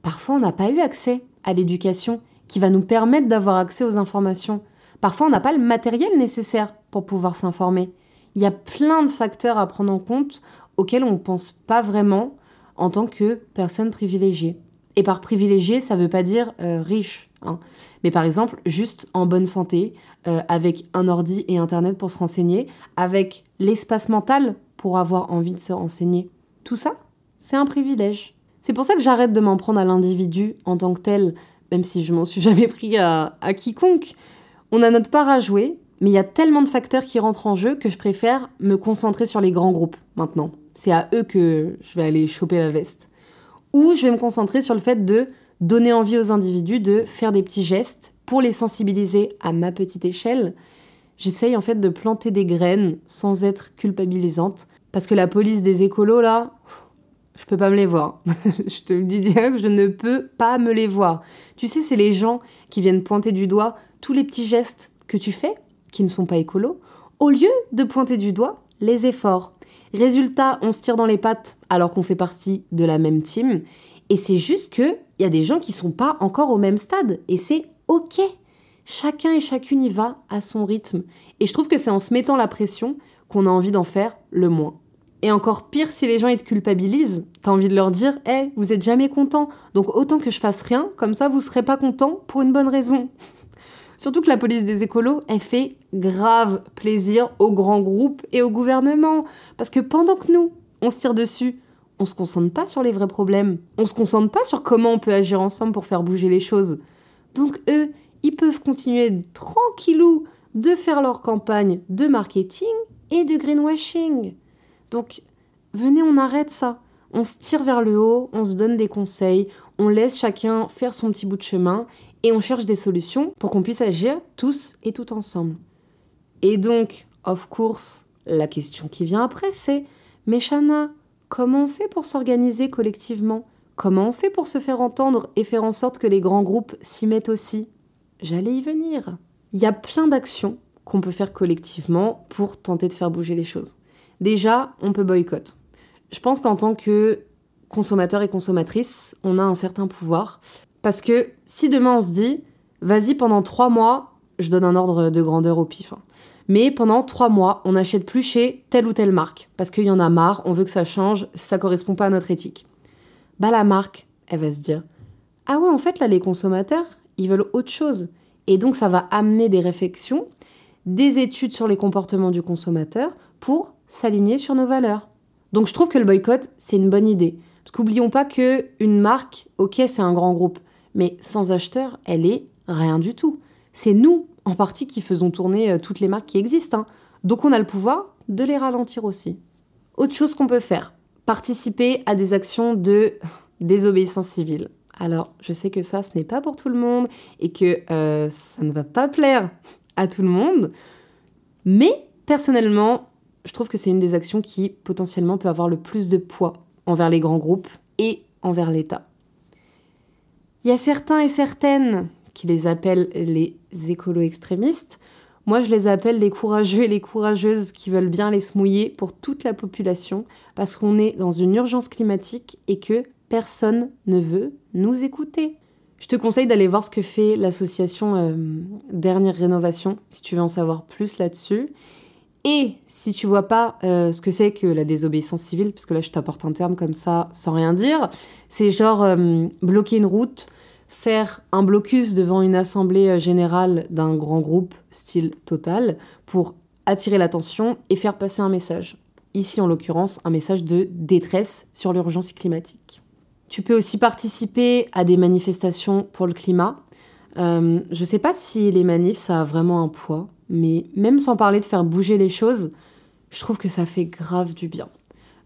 parfois 0.00 0.36
on 0.36 0.40
n'a 0.40 0.52
pas 0.52 0.70
eu 0.70 0.80
accès 0.80 1.22
à 1.44 1.52
l'éducation 1.52 2.20
qui 2.48 2.58
va 2.60 2.70
nous 2.70 2.80
permettre 2.80 3.28
d'avoir 3.28 3.56
accès 3.56 3.84
aux 3.84 3.98
informations. 3.98 4.62
Parfois 5.00 5.26
on 5.26 5.30
n'a 5.30 5.40
pas 5.40 5.52
le 5.52 5.58
matériel 5.58 6.16
nécessaire 6.16 6.72
pour 6.90 7.04
pouvoir 7.04 7.36
s'informer. 7.36 7.92
Il 8.34 8.42
y 8.42 8.46
a 8.46 8.50
plein 8.50 9.02
de 9.02 9.10
facteurs 9.10 9.58
à 9.58 9.66
prendre 9.66 9.92
en 9.92 9.98
compte 9.98 10.40
auxquels 10.78 11.04
on 11.04 11.12
ne 11.12 11.18
pense 11.18 11.50
pas 11.50 11.82
vraiment 11.82 12.36
en 12.76 12.88
tant 12.88 13.06
que 13.06 13.34
personne 13.52 13.90
privilégiée. 13.90 14.58
Et 14.96 15.02
par 15.02 15.20
privilégié, 15.20 15.80
ça 15.80 15.96
ne 15.96 16.02
veut 16.02 16.08
pas 16.08 16.22
dire 16.22 16.52
euh, 16.60 16.80
riche. 16.80 17.30
Hein. 17.42 17.58
Mais 18.02 18.10
par 18.10 18.24
exemple, 18.24 18.60
juste 18.64 19.06
en 19.12 19.26
bonne 19.26 19.46
santé, 19.46 19.94
euh, 20.26 20.40
avec 20.48 20.86
un 20.94 21.08
ordi 21.08 21.44
et 21.48 21.58
Internet 21.58 21.98
pour 21.98 22.10
se 22.10 22.18
renseigner, 22.18 22.66
avec 22.96 23.44
l'espace 23.58 24.08
mental 24.08 24.54
pour 24.76 24.98
avoir 24.98 25.32
envie 25.32 25.52
de 25.52 25.58
se 25.58 25.72
renseigner. 25.72 26.30
Tout 26.64 26.76
ça, 26.76 26.92
c'est 27.38 27.56
un 27.56 27.66
privilège. 27.66 28.34
C'est 28.60 28.72
pour 28.72 28.84
ça 28.84 28.94
que 28.94 29.00
j'arrête 29.00 29.32
de 29.32 29.40
m'en 29.40 29.56
prendre 29.56 29.80
à 29.80 29.84
l'individu 29.84 30.54
en 30.64 30.76
tant 30.76 30.94
que 30.94 31.00
tel, 31.00 31.34
même 31.72 31.84
si 31.84 32.02
je 32.02 32.12
m'en 32.12 32.24
suis 32.24 32.40
jamais 32.40 32.68
pris 32.68 32.96
à, 32.96 33.36
quiconque. 33.56 34.14
On 34.70 34.82
a 34.82 34.90
notre 34.90 35.10
part 35.10 35.28
à 35.28 35.40
jouer, 35.40 35.78
mais 36.00 36.10
il 36.10 36.12
y 36.14 36.18
a 36.18 36.24
tellement 36.24 36.62
de 36.62 36.68
facteurs 36.68 37.04
qui 37.04 37.18
rentrent 37.18 37.46
en 37.46 37.56
jeu 37.56 37.74
que 37.74 37.88
je 37.88 37.98
préfère 37.98 38.48
me 38.60 38.76
concentrer 38.76 39.26
sur 39.26 39.40
les 39.40 39.52
grands 39.52 39.72
groupes 39.72 39.96
maintenant. 40.16 40.52
C'est 40.74 40.92
à 40.92 41.08
eux 41.12 41.24
que 41.24 41.76
je 41.82 41.94
vais 41.94 42.04
aller 42.04 42.26
choper 42.26 42.58
la 42.58 42.70
veste. 42.70 43.10
Ou 43.72 43.94
je 43.94 44.02
vais 44.02 44.12
me 44.12 44.18
concentrer 44.18 44.62
sur 44.62 44.74
le 44.74 44.80
fait 44.80 45.04
de 45.04 45.26
donner 45.60 45.92
envie 45.92 46.18
aux 46.18 46.32
individus 46.32 46.80
de 46.80 47.04
faire 47.06 47.32
des 47.32 47.42
petits 47.42 47.62
gestes 47.62 48.14
pour 48.26 48.40
les 48.40 48.52
sensibiliser 48.52 49.36
à 49.40 49.52
ma 49.52 49.72
petite 49.72 50.04
échelle. 50.04 50.54
J'essaye 51.18 51.56
en 51.56 51.60
fait 51.60 51.80
de 51.80 51.88
planter 51.88 52.30
des 52.30 52.46
graines 52.46 52.98
sans 53.06 53.44
être 53.44 53.74
culpabilisante 53.76 54.66
parce 54.92 55.06
que 55.06 55.14
la 55.14 55.26
police 55.26 55.62
des 55.62 55.82
écolos, 55.82 56.20
là, 56.20 56.52
je 57.38 57.44
peux 57.46 57.56
pas 57.56 57.70
me 57.70 57.76
les 57.76 57.86
voir. 57.86 58.20
je 58.66 58.80
te 58.82 58.92
le 58.92 59.04
dis 59.04 59.20
que 59.20 59.58
je 59.58 59.66
ne 59.66 59.88
peux 59.88 60.28
pas 60.38 60.58
me 60.58 60.72
les 60.72 60.86
voir. 60.86 61.22
Tu 61.56 61.66
sais, 61.66 61.80
c'est 61.80 61.96
les 61.96 62.12
gens 62.12 62.40
qui 62.70 62.82
viennent 62.82 63.02
pointer 63.02 63.32
du 63.32 63.46
doigt 63.46 63.76
tous 64.00 64.12
les 64.12 64.24
petits 64.24 64.44
gestes 64.44 64.92
que 65.06 65.16
tu 65.16 65.32
fais, 65.32 65.54
qui 65.90 66.02
ne 66.02 66.08
sont 66.08 66.26
pas 66.26 66.36
écolos, 66.36 66.78
au 67.18 67.30
lieu 67.30 67.50
de 67.72 67.84
pointer 67.84 68.16
du 68.16 68.32
doigt 68.32 68.62
les 68.80 69.06
efforts. 69.06 69.54
Résultat, 69.94 70.58
on 70.62 70.72
se 70.72 70.80
tire 70.80 70.96
dans 70.96 71.06
les 71.06 71.18
pattes 71.18 71.56
alors 71.70 71.92
qu'on 71.92 72.02
fait 72.02 72.16
partie 72.16 72.64
de 72.72 72.84
la 72.84 72.98
même 72.98 73.22
team. 73.22 73.62
Et 74.08 74.16
c'est 74.16 74.36
juste 74.36 74.72
que 74.72 74.96
il 75.18 75.22
y 75.22 75.26
a 75.26 75.30
des 75.30 75.42
gens 75.42 75.60
qui 75.60 75.72
sont 75.72 75.90
pas 75.90 76.16
encore 76.20 76.50
au 76.50 76.58
même 76.58 76.78
stade. 76.78 77.20
Et 77.28 77.36
c'est 77.36 77.66
ok. 77.88 78.20
Chacun 78.84 79.32
et 79.32 79.40
chacune 79.40 79.82
y 79.82 79.88
va 79.88 80.18
à 80.28 80.40
son 80.40 80.64
rythme. 80.64 81.04
Et 81.38 81.46
je 81.46 81.52
trouve 81.52 81.68
que 81.68 81.78
c'est 81.78 81.90
en 81.90 82.00
se 82.00 82.12
mettant 82.12 82.36
la 82.36 82.48
pression 82.48 82.96
qu'on 83.28 83.46
a 83.46 83.50
envie 83.50 83.70
d'en 83.70 83.84
faire 83.84 84.16
le 84.30 84.48
moins. 84.48 84.74
Et 85.22 85.30
encore 85.30 85.70
pire, 85.70 85.90
si 85.90 86.06
les 86.06 86.18
gens 86.18 86.26
ils 86.26 86.36
te 86.36 86.44
culpabilisent, 86.44 87.26
t'as 87.42 87.52
envie 87.52 87.68
de 87.68 87.74
leur 87.76 87.92
dire 87.92 88.18
Eh, 88.26 88.30
hey, 88.30 88.52
vous 88.56 88.72
êtes 88.72 88.82
jamais 88.82 89.08
content, 89.08 89.48
donc 89.72 89.94
autant 89.94 90.18
que 90.18 90.30
je 90.30 90.40
fasse 90.40 90.62
rien, 90.62 90.90
comme 90.96 91.14
ça 91.14 91.28
vous 91.28 91.40
serez 91.40 91.62
pas 91.62 91.76
content 91.76 92.20
pour 92.26 92.42
une 92.42 92.52
bonne 92.52 92.68
raison. 92.68 93.08
Surtout 93.96 94.20
que 94.20 94.28
la 94.28 94.36
police 94.36 94.64
des 94.64 94.82
écolos, 94.82 95.20
elle 95.28 95.40
fait 95.40 95.76
grave 95.94 96.64
plaisir 96.74 97.30
aux 97.38 97.52
grands 97.52 97.80
groupes 97.80 98.22
et 98.32 98.42
au 98.42 98.50
gouvernement. 98.50 99.24
Parce 99.56 99.70
que 99.70 99.78
pendant 99.78 100.16
que 100.16 100.32
nous, 100.32 100.50
on 100.80 100.90
se 100.90 100.98
tire 100.98 101.14
dessus, 101.14 101.60
on 102.00 102.04
se 102.04 102.16
concentre 102.16 102.52
pas 102.52 102.66
sur 102.66 102.82
les 102.82 102.90
vrais 102.90 103.06
problèmes. 103.06 103.58
On 103.78 103.84
se 103.84 103.94
concentre 103.94 104.32
pas 104.32 104.42
sur 104.42 104.64
comment 104.64 104.92
on 104.92 104.98
peut 104.98 105.12
agir 105.12 105.40
ensemble 105.40 105.70
pour 105.70 105.86
faire 105.86 106.02
bouger 106.02 106.28
les 106.28 106.40
choses. 106.40 106.80
Donc 107.36 107.60
eux, 107.70 107.92
ils 108.24 108.34
peuvent 108.34 108.60
continuer 108.60 109.24
tranquillou 109.34 110.24
de 110.56 110.74
faire 110.74 111.00
leur 111.00 111.20
campagne 111.20 111.80
de 111.88 112.08
marketing 112.08 112.74
et 113.12 113.24
de 113.24 113.36
greenwashing. 113.36 114.34
Donc, 114.92 115.22
venez, 115.72 116.02
on 116.02 116.18
arrête 116.18 116.50
ça. 116.50 116.78
On 117.14 117.24
se 117.24 117.36
tire 117.38 117.64
vers 117.64 117.82
le 117.82 117.98
haut, 117.98 118.30
on 118.32 118.44
se 118.44 118.54
donne 118.54 118.76
des 118.76 118.88
conseils, 118.88 119.48
on 119.78 119.88
laisse 119.88 120.18
chacun 120.18 120.68
faire 120.68 120.94
son 120.94 121.10
petit 121.10 121.26
bout 121.26 121.36
de 121.36 121.42
chemin 121.42 121.86
et 122.22 122.32
on 122.32 122.40
cherche 122.40 122.66
des 122.66 122.76
solutions 122.76 123.34
pour 123.38 123.50
qu'on 123.50 123.62
puisse 123.62 123.80
agir 123.80 124.20
tous 124.36 124.76
et 124.82 124.92
tout 124.92 125.12
ensemble. 125.12 125.56
Et 126.42 126.56
donc, 126.56 127.06
of 127.24 127.48
course, 127.48 128.06
la 128.26 128.46
question 128.46 128.88
qui 128.88 129.04
vient 129.04 129.24
après, 129.24 129.52
c'est 129.52 129.84
Mais 130.26 130.40
Shana, 130.40 130.90
comment 131.28 131.64
on 131.64 131.68
fait 131.68 131.88
pour 131.88 132.06
s'organiser 132.06 132.70
collectivement? 132.70 133.46
Comment 133.76 134.08
on 134.08 134.12
fait 134.12 134.30
pour 134.30 134.46
se 134.46 134.58
faire 134.58 134.80
entendre 134.80 135.30
et 135.36 135.44
faire 135.44 135.64
en 135.64 135.72
sorte 135.72 135.98
que 135.98 136.06
les 136.06 136.20
grands 136.20 136.42
groupes 136.42 136.76
s'y 136.82 137.06
mettent 137.06 137.30
aussi? 137.30 137.68
J'allais 138.20 138.54
y 138.54 138.62
venir. 138.62 139.16
Il 139.52 139.60
y 139.60 139.66
a 139.66 139.72
plein 139.72 140.06
d'actions 140.06 140.58
qu'on 140.84 141.00
peut 141.00 141.10
faire 141.10 141.32
collectivement 141.32 142.26
pour 142.28 142.60
tenter 142.60 142.88
de 142.88 142.94
faire 142.94 143.10
bouger 143.10 143.34
les 143.34 143.44
choses. 143.44 143.76
Déjà, 144.22 144.70
on 144.80 144.92
peut 144.92 145.02
boycott. 145.02 145.56
Je 146.12 146.20
pense 146.20 146.38
qu'en 146.38 146.54
tant 146.54 146.76
que 146.76 147.24
consommateur 147.68 148.22
et 148.22 148.28
consommatrice, 148.28 149.16
on 149.24 149.36
a 149.36 149.42
un 149.42 149.56
certain 149.56 149.88
pouvoir. 149.88 150.40
Parce 150.80 151.00
que 151.00 151.30
si 151.44 151.68
demain 151.68 151.96
on 151.96 152.00
se 152.00 152.12
dit, 152.12 152.44
vas-y 152.82 153.16
pendant 153.16 153.42
trois 153.42 153.68
mois, 153.68 154.12
je 154.38 154.48
donne 154.48 154.62
un 154.62 154.76
ordre 154.76 155.10
de 155.10 155.22
grandeur 155.22 155.58
au 155.58 155.64
pif, 155.64 155.92
hein. 155.92 155.98
mais 156.46 156.70
pendant 156.70 157.02
trois 157.02 157.30
mois, 157.30 157.62
on 157.64 157.72
n'achète 157.72 158.06
plus 158.06 158.22
chez 158.22 158.64
telle 158.70 158.86
ou 158.86 158.92
telle 158.92 159.10
marque, 159.10 159.48
parce 159.56 159.70
qu'il 159.70 159.84
y 159.84 159.90
en 159.90 159.98
a 159.98 160.08
marre, 160.08 160.42
on 160.44 160.52
veut 160.52 160.64
que 160.64 160.70
ça 160.70 160.84
change, 160.84 161.26
ça 161.34 161.58
correspond 161.58 161.96
pas 161.96 162.06
à 162.06 162.10
notre 162.10 162.30
éthique. 162.30 162.64
Bah 163.40 163.50
la 163.50 163.64
marque, 163.64 164.06
elle 164.28 164.38
va 164.38 164.52
se 164.52 164.60
dire, 164.60 164.84
ah 165.46 165.58
ouais, 165.58 165.68
en 165.68 165.78
fait 165.78 165.98
là, 165.98 166.06
les 166.06 166.20
consommateurs, 166.20 166.86
ils 167.18 167.28
veulent 167.28 167.50
autre 167.52 167.70
chose. 167.70 168.08
Et 168.46 168.56
donc 168.56 168.76
ça 168.76 168.88
va 168.88 168.98
amener 169.10 169.48
des 169.48 169.60
réflexions, 169.60 170.28
des 170.86 171.18
études 171.18 171.52
sur 171.52 171.66
les 171.66 171.76
comportements 171.76 172.30
du 172.30 172.42
consommateur 172.42 173.10
pour 173.40 173.74
s'aligner 173.92 174.38
sur 174.38 174.54
nos 174.54 174.66
valeurs. 174.66 175.08
Donc 175.52 175.66
je 175.66 175.74
trouve 175.74 175.88
que 175.88 175.98
le 175.98 176.06
boycott, 176.06 176.48
c'est 176.56 176.76
une 176.76 176.88
bonne 176.88 177.06
idée. 177.06 177.36
Parce 177.62 177.72
qu'oublions 177.72 178.08
pas 178.08 178.24
que 178.24 178.64
une 178.80 179.00
marque, 179.00 179.48
ok, 179.58 179.82
c'est 179.86 180.00
un 180.00 180.14
grand 180.14 180.32
groupe, 180.32 180.58
mais 180.94 181.18
sans 181.20 181.52
acheteur, 181.52 182.00
elle 182.06 182.24
est 182.24 182.46
rien 182.68 182.98
du 182.98 183.14
tout. 183.14 183.38
C'est 183.74 183.92
nous, 183.92 184.28
en 184.46 184.54
partie, 184.54 184.86
qui 184.86 185.02
faisons 185.02 185.30
tourner 185.30 185.72
euh, 185.72 185.78
toutes 185.78 186.00
les 186.00 186.08
marques 186.08 186.24
qui 186.24 186.38
existent. 186.38 186.78
Hein. 186.78 186.86
Donc 187.22 187.44
on 187.44 187.52
a 187.52 187.58
le 187.58 187.66
pouvoir 187.66 188.16
de 188.30 188.44
les 188.44 188.56
ralentir 188.56 189.04
aussi. 189.04 189.38
Autre 189.98 190.14
chose 190.14 190.34
qu'on 190.34 190.46
peut 190.46 190.60
faire, 190.60 190.94
participer 191.26 192.02
à 192.06 192.14
des 192.14 192.32
actions 192.32 192.72
de 192.72 193.12
désobéissance 193.60 194.28
civile. 194.28 194.70
Alors, 194.98 195.34
je 195.42 195.52
sais 195.52 195.68
que 195.68 195.82
ça, 195.82 196.02
ce 196.02 196.16
n'est 196.16 196.24
pas 196.24 196.40
pour 196.40 196.56
tout 196.56 196.70
le 196.70 196.78
monde 196.78 197.08
et 197.40 197.52
que 197.52 197.82
euh, 197.90 198.30
ça 198.30 198.64
ne 198.64 198.72
va 198.72 198.84
pas 198.84 199.08
plaire 199.08 199.50
à 199.96 200.08
tout 200.08 200.22
le 200.22 200.28
monde, 200.28 200.72
mais 201.66 201.92
personnellement, 202.24 203.11
je 203.44 203.52
trouve 203.52 203.68
que 203.68 203.78
c'est 203.78 203.90
une 203.90 203.98
des 203.98 204.14
actions 204.14 204.40
qui 204.40 204.68
potentiellement 204.68 205.38
peut 205.38 205.48
avoir 205.48 205.68
le 205.68 205.76
plus 205.76 206.08
de 206.08 206.16
poids 206.16 206.64
envers 206.86 207.10
les 207.10 207.20
grands 207.20 207.38
groupes 207.38 207.68
et 207.98 208.22
envers 208.42 208.70
l'État. 208.70 209.08
Il 210.64 210.70
y 210.70 210.74
a 210.74 210.78
certains 210.78 211.20
et 211.20 211.28
certaines 211.28 212.08
qui 212.34 212.46
les 212.46 212.66
appellent 212.66 213.08
les 213.14 213.56
écolo-extrémistes. 213.88 214.98
Moi, 215.46 215.60
je 215.60 215.70
les 215.70 215.88
appelle 215.88 216.20
les 216.20 216.30
courageux 216.30 216.84
et 216.84 216.88
les 216.88 217.00
courageuses 217.00 217.72
qui 217.72 217.90
veulent 217.90 218.08
bien 218.08 218.30
les 218.30 218.40
se 218.40 218.56
mouiller 218.56 218.88
pour 218.88 219.12
toute 219.12 219.42
la 219.42 219.54
population 219.54 220.24
parce 220.54 220.76
qu'on 220.76 220.98
est 220.98 221.18
dans 221.18 221.32
une 221.32 221.54
urgence 221.56 221.88
climatique 221.88 222.58
et 222.68 222.78
que 222.78 223.02
personne 223.28 223.90
ne 224.06 224.20
veut 224.20 224.54
nous 224.72 225.02
écouter. 225.02 225.56
Je 225.98 226.06
te 226.06 226.16
conseille 226.16 226.46
d'aller 226.46 226.68
voir 226.68 226.84
ce 226.84 226.90
que 226.90 227.02
fait 227.02 227.36
l'association 227.36 228.14
euh, 228.14 228.34
Dernière 228.92 229.36
Rénovation 229.36 229.98
si 230.10 230.22
tu 230.22 230.36
veux 230.36 230.42
en 230.42 230.48
savoir 230.48 230.84
plus 230.84 231.18
là-dessus. 231.18 231.68
Et 232.44 232.74
si 232.88 233.12
tu 233.12 233.26
vois 233.26 233.46
pas 233.46 233.78
euh, 233.84 234.10
ce 234.10 234.20
que 234.20 234.32
c'est 234.32 234.50
que 234.50 234.66
la 234.66 234.84
désobéissance 234.84 235.42
civile, 235.42 235.72
parce 235.72 235.86
que 235.86 235.94
là 235.94 236.00
je 236.00 236.10
t'apporte 236.10 236.44
un 236.44 236.52
terme 236.52 236.74
comme 236.74 236.94
ça 236.94 237.28
sans 237.32 237.52
rien 237.52 237.72
dire, 237.72 238.10
c'est 238.48 238.70
genre 238.70 239.02
euh, 239.04 239.46
bloquer 239.62 239.98
une 239.98 240.06
route, 240.06 240.48
faire 240.88 241.42
un 241.52 241.62
blocus 241.62 242.14
devant 242.14 242.42
une 242.42 242.56
assemblée 242.56 243.08
euh, 243.08 243.20
générale 243.20 243.86
d'un 243.90 244.16
grand 244.16 244.40
groupe 244.40 244.74
style 244.90 245.32
total 245.46 245.98
pour 246.26 246.54
attirer 246.84 247.16
l'attention 247.16 247.78
et 247.90 247.96
faire 247.96 248.18
passer 248.18 248.42
un 248.42 248.48
message. 248.48 248.96
Ici 249.34 249.60
en 249.60 249.68
l'occurrence 249.68 250.20
un 250.24 250.30
message 250.30 250.64
de 250.64 250.88
détresse 250.90 251.68
sur 251.72 251.92
l'urgence 251.92 252.32
climatique. 252.32 253.02
Tu 253.48 253.62
peux 253.62 253.76
aussi 253.76 253.98
participer 253.98 254.88
à 254.92 255.04
des 255.04 255.16
manifestations 255.16 256.08
pour 256.12 256.26
le 256.26 256.32
climat. 256.32 256.80
je 257.36 258.00
ne 258.00 258.04
sais 258.04 258.18
pas 258.18 258.34
si 258.34 258.70
les 258.72 258.82
manifs 258.82 259.18
ça 259.18 259.42
a 259.42 259.44
vraiment 259.44 259.82
un 259.82 259.88
poids. 259.88 260.28
Mais 260.52 260.84
même 260.94 261.18
sans 261.18 261.34
parler 261.34 261.60
de 261.60 261.64
faire 261.64 261.82
bouger 261.82 262.18
les 262.18 262.28
choses, 262.28 262.72
je 263.30 263.40
trouve 263.40 263.56
que 263.56 263.70
ça 263.70 263.86
fait 263.86 264.04
grave 264.04 264.52
du 264.52 264.68
bien. 264.68 264.88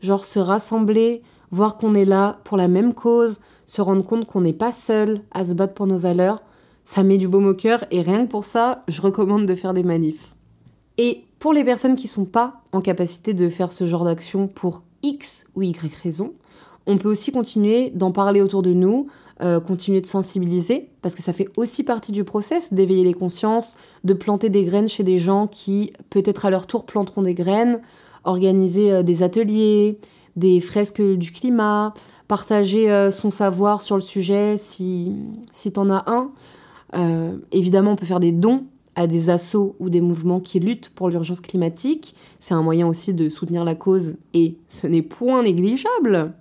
Genre 0.03 0.25
se 0.25 0.41
rassembler, 0.41 1.23
voir 1.53 1.79
qu'on 1.79 1.95
est 1.95 2.05
là 2.05 2.41
pour 2.43 2.57
la 2.57 2.67
même 2.67 2.93
cause, 2.93 3.41
se 3.67 3.81
rendre 3.81 4.05
compte 4.05 4.27
qu'on 4.27 4.41
n'est 4.41 4.53
pas 4.53 4.73
seul 4.73 5.23
à 5.31 5.45
se 5.45 5.55
battre 5.55 5.75
pour 5.75 5.87
nos 5.87 5.97
valeurs, 5.97 6.43
ça 6.85 7.05
met 7.05 7.19
du 7.19 7.29
baume 7.29 7.47
au 7.47 7.55
cœur 7.55 7.85
et 7.93 8.03
rien 8.03 8.27
que 8.27 8.31
pour 8.31 8.45
ça, 8.45 8.85
je 8.89 9.01
recommande 9.01 9.47
de 9.47 9.55
faire 9.55 9.75
des 9.75 9.85
manifs. 9.85 10.35
Et 10.99 11.25
pour 11.39 11.53
les 11.53 11.65
personnes 11.65 11.95
qui 11.95 12.09
sont 12.09 12.25
pas 12.25 12.63
en 12.73 12.81
capacité 12.81 13.33
de 13.33 13.49
faire 13.49 13.71
ce 13.71 13.87
genre 13.87 14.05
d'action 14.05 14.49
pour 14.49 14.83
X 15.05 15.47
ou 15.55 15.63
Y 15.63 15.95
raison, 16.03 16.33
on 16.87 16.99
peut 16.99 17.11
aussi 17.11 17.31
continuer 17.31 17.91
d'en 17.91 18.11
parler 18.11 18.41
autour 18.41 18.63
de 18.63 18.73
nous, 18.73 19.07
euh, 19.43 19.61
continuer 19.61 20.01
de 20.01 20.07
sensibiliser, 20.07 20.89
parce 21.03 21.15
que 21.15 21.21
ça 21.21 21.35
fait 21.35 21.51
aussi 21.59 21.83
partie 21.83 22.11
du 22.11 22.25
process 22.25 22.73
d'éveiller 22.73 23.05
les 23.05 23.13
consciences, 23.13 23.77
de 24.03 24.15
planter 24.15 24.49
des 24.49 24.65
graines 24.65 24.89
chez 24.89 25.03
des 25.03 25.19
gens 25.19 25.47
qui, 25.47 25.93
peut-être 26.09 26.47
à 26.47 26.51
leur 26.51 26.67
tour, 26.67 26.87
planteront 26.87 27.21
des 27.21 27.35
graines, 27.35 27.83
organiser 28.25 28.91
euh, 28.91 29.03
des 29.03 29.23
ateliers, 29.23 29.99
des 30.37 30.63
fresques 30.63 31.03
du 31.03 31.33
climat, 31.33 31.93
partager 32.29 32.91
euh, 32.91 33.11
son 33.11 33.31
savoir 33.31 33.83
sur 33.83 33.97
le 33.97 34.01
sujet 34.01 34.57
si, 34.57 35.13
si 35.53 35.71
t'en 35.71 35.91
as 35.91 36.05
un. 36.07 36.31
évidemment, 37.53 37.93
on 37.93 37.97
peut 37.97 38.07
faire 38.07 38.21
des 38.21 38.33
dons 38.33 38.65
à 38.95 39.07
des 39.07 39.29
assauts 39.29 39.77
ou 39.81 39.91
des 39.91 40.01
mouvements 40.01 40.41
qui 40.41 40.61
luttent 40.61 40.89
pour 40.89 41.11
l'urgence 41.11 41.43
climatique. 41.43 42.15
C'est 42.39 42.55
un 42.55 42.63
moyen 42.63 42.89
aussi 42.89 43.13
de 43.13 43.29
soutenir 43.29 43.65
la 43.65 43.75
cause 43.75 44.17
et 44.33 44.57
ce 44.71 44.87
n'est 44.87 45.03
point 45.03 45.43
négligeable. 45.43 46.33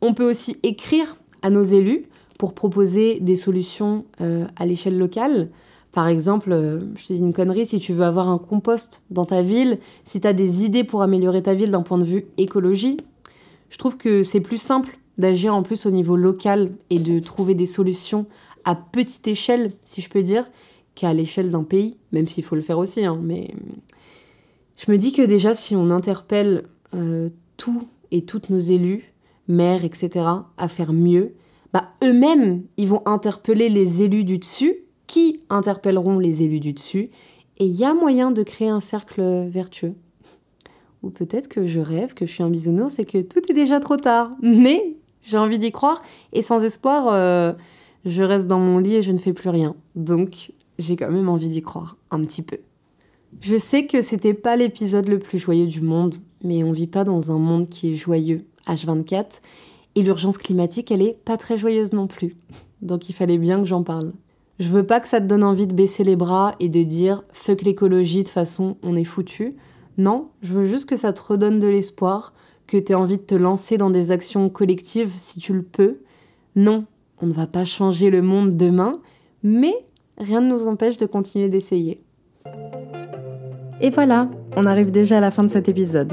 On 0.00 0.14
peut 0.14 0.30
aussi 0.30 0.56
écrire 0.62 1.16
à 1.42 1.50
nos 1.50 1.64
élus 1.64 2.06
pour 2.38 2.54
proposer 2.54 3.18
des 3.20 3.36
solutions 3.36 4.04
euh, 4.20 4.46
à 4.56 4.66
l'échelle 4.66 4.98
locale. 4.98 5.50
Par 5.92 6.08
exemple, 6.08 6.50
euh, 6.52 6.80
je 6.96 7.06
te 7.06 7.12
dis 7.12 7.20
une 7.20 7.32
connerie, 7.32 7.66
si 7.66 7.78
tu 7.78 7.92
veux 7.92 8.04
avoir 8.04 8.28
un 8.28 8.38
compost 8.38 9.02
dans 9.10 9.24
ta 9.24 9.42
ville, 9.42 9.78
si 10.04 10.20
tu 10.20 10.26
as 10.26 10.32
des 10.32 10.64
idées 10.64 10.84
pour 10.84 11.02
améliorer 11.02 11.42
ta 11.42 11.54
ville 11.54 11.70
d'un 11.70 11.82
point 11.82 11.98
de 11.98 12.04
vue 12.04 12.26
écologie, 12.36 12.96
je 13.70 13.78
trouve 13.78 13.96
que 13.96 14.22
c'est 14.22 14.40
plus 14.40 14.58
simple 14.58 14.98
d'agir 15.18 15.54
en 15.54 15.62
plus 15.62 15.86
au 15.86 15.90
niveau 15.90 16.16
local 16.16 16.72
et 16.90 16.98
de 16.98 17.20
trouver 17.20 17.54
des 17.54 17.66
solutions 17.66 18.26
à 18.64 18.74
petite 18.74 19.26
échelle, 19.28 19.72
si 19.84 20.00
je 20.00 20.08
peux 20.08 20.22
dire, 20.22 20.50
qu'à 20.94 21.12
l'échelle 21.12 21.50
d'un 21.50 21.62
pays, 21.62 21.96
même 22.12 22.26
s'il 22.26 22.44
faut 22.44 22.56
le 22.56 22.62
faire 22.62 22.78
aussi. 22.78 23.04
Hein, 23.04 23.18
mais 23.22 23.54
je 24.76 24.90
me 24.90 24.98
dis 24.98 25.12
que 25.12 25.22
déjà, 25.22 25.54
si 25.54 25.76
on 25.76 25.90
interpelle 25.90 26.64
euh, 26.94 27.28
tous 27.56 27.86
et 28.10 28.22
toutes 28.22 28.50
nos 28.50 28.58
élus, 28.58 29.12
maires, 29.48 29.84
etc., 29.84 30.26
à 30.56 30.68
faire 30.68 30.92
mieux, 30.92 31.34
bah, 31.74 31.90
eux-mêmes, 32.04 32.62
ils 32.76 32.86
vont 32.86 33.02
interpeller 33.04 33.68
les 33.68 34.02
élus 34.02 34.22
du 34.22 34.38
dessus, 34.38 34.76
qui 35.08 35.42
interpelleront 35.50 36.20
les 36.20 36.44
élus 36.44 36.60
du 36.60 36.72
dessus, 36.72 37.10
et 37.58 37.66
il 37.66 37.74
y 37.74 37.84
a 37.84 37.92
moyen 37.94 38.30
de 38.30 38.44
créer 38.44 38.68
un 38.68 38.78
cercle 38.78 39.46
vertueux. 39.48 39.94
Ou 41.02 41.10
peut-être 41.10 41.48
que 41.48 41.66
je 41.66 41.80
rêve, 41.80 42.14
que 42.14 42.26
je 42.26 42.30
suis 42.30 42.44
un 42.44 42.48
bisounours 42.48 43.00
et 43.00 43.04
que 43.04 43.20
tout 43.20 43.40
est 43.50 43.54
déjà 43.54 43.80
trop 43.80 43.96
tard. 43.96 44.30
Mais 44.40 44.96
j'ai 45.20 45.36
envie 45.36 45.58
d'y 45.58 45.72
croire, 45.72 46.00
et 46.32 46.42
sans 46.42 46.62
espoir, 46.62 47.08
euh, 47.08 47.52
je 48.04 48.22
reste 48.22 48.46
dans 48.46 48.60
mon 48.60 48.78
lit 48.78 48.94
et 48.94 49.02
je 49.02 49.10
ne 49.10 49.18
fais 49.18 49.32
plus 49.32 49.50
rien. 49.50 49.74
Donc 49.96 50.52
j'ai 50.78 50.94
quand 50.94 51.10
même 51.10 51.28
envie 51.28 51.48
d'y 51.48 51.62
croire, 51.62 51.96
un 52.12 52.20
petit 52.20 52.42
peu. 52.42 52.58
Je 53.40 53.56
sais 53.56 53.86
que 53.86 54.00
c'était 54.00 54.34
pas 54.34 54.54
l'épisode 54.54 55.08
le 55.08 55.18
plus 55.18 55.40
joyeux 55.40 55.66
du 55.66 55.80
monde, 55.80 56.14
mais 56.44 56.62
on 56.62 56.70
vit 56.70 56.86
pas 56.86 57.02
dans 57.02 57.32
un 57.32 57.38
monde 57.38 57.68
qui 57.68 57.92
est 57.92 57.96
joyeux 57.96 58.44
H24 58.68 59.40
et 59.94 60.02
l'urgence 60.02 60.38
climatique, 60.38 60.90
elle 60.90 61.02
est 61.02 61.18
pas 61.24 61.36
très 61.36 61.56
joyeuse 61.56 61.92
non 61.92 62.06
plus. 62.06 62.36
Donc 62.82 63.08
il 63.08 63.12
fallait 63.12 63.38
bien 63.38 63.58
que 63.58 63.66
j'en 63.66 63.82
parle. 63.82 64.12
Je 64.58 64.68
veux 64.68 64.86
pas 64.86 65.00
que 65.00 65.08
ça 65.08 65.20
te 65.20 65.26
donne 65.26 65.42
envie 65.42 65.66
de 65.66 65.74
baisser 65.74 66.04
les 66.04 66.16
bras 66.16 66.54
et 66.60 66.68
de 66.68 66.82
dire 66.82 67.22
fuck 67.32 67.62
l'écologie, 67.62 68.22
de 68.22 68.28
façon 68.28 68.76
on 68.82 68.96
est 68.96 69.04
foutu. 69.04 69.56
Non, 69.98 70.28
je 70.42 70.52
veux 70.52 70.66
juste 70.66 70.88
que 70.88 70.96
ça 70.96 71.12
te 71.12 71.22
redonne 71.22 71.58
de 71.58 71.66
l'espoir, 71.66 72.34
que 72.66 72.76
tu 72.76 72.92
aies 72.92 72.96
envie 72.96 73.18
de 73.18 73.22
te 73.22 73.34
lancer 73.34 73.76
dans 73.76 73.90
des 73.90 74.10
actions 74.10 74.48
collectives 74.48 75.12
si 75.16 75.40
tu 75.40 75.52
le 75.52 75.62
peux. 75.62 75.98
Non, 76.56 76.84
on 77.20 77.26
ne 77.26 77.32
va 77.32 77.46
pas 77.46 77.64
changer 77.64 78.10
le 78.10 78.22
monde 78.22 78.56
demain, 78.56 78.92
mais 79.42 79.74
rien 80.18 80.40
ne 80.40 80.52
nous 80.52 80.68
empêche 80.68 80.96
de 80.96 81.06
continuer 81.06 81.48
d'essayer. 81.48 82.02
Et 83.80 83.90
voilà, 83.90 84.30
on 84.56 84.66
arrive 84.66 84.90
déjà 84.90 85.18
à 85.18 85.20
la 85.20 85.30
fin 85.30 85.42
de 85.42 85.48
cet 85.48 85.68
épisode. 85.68 86.12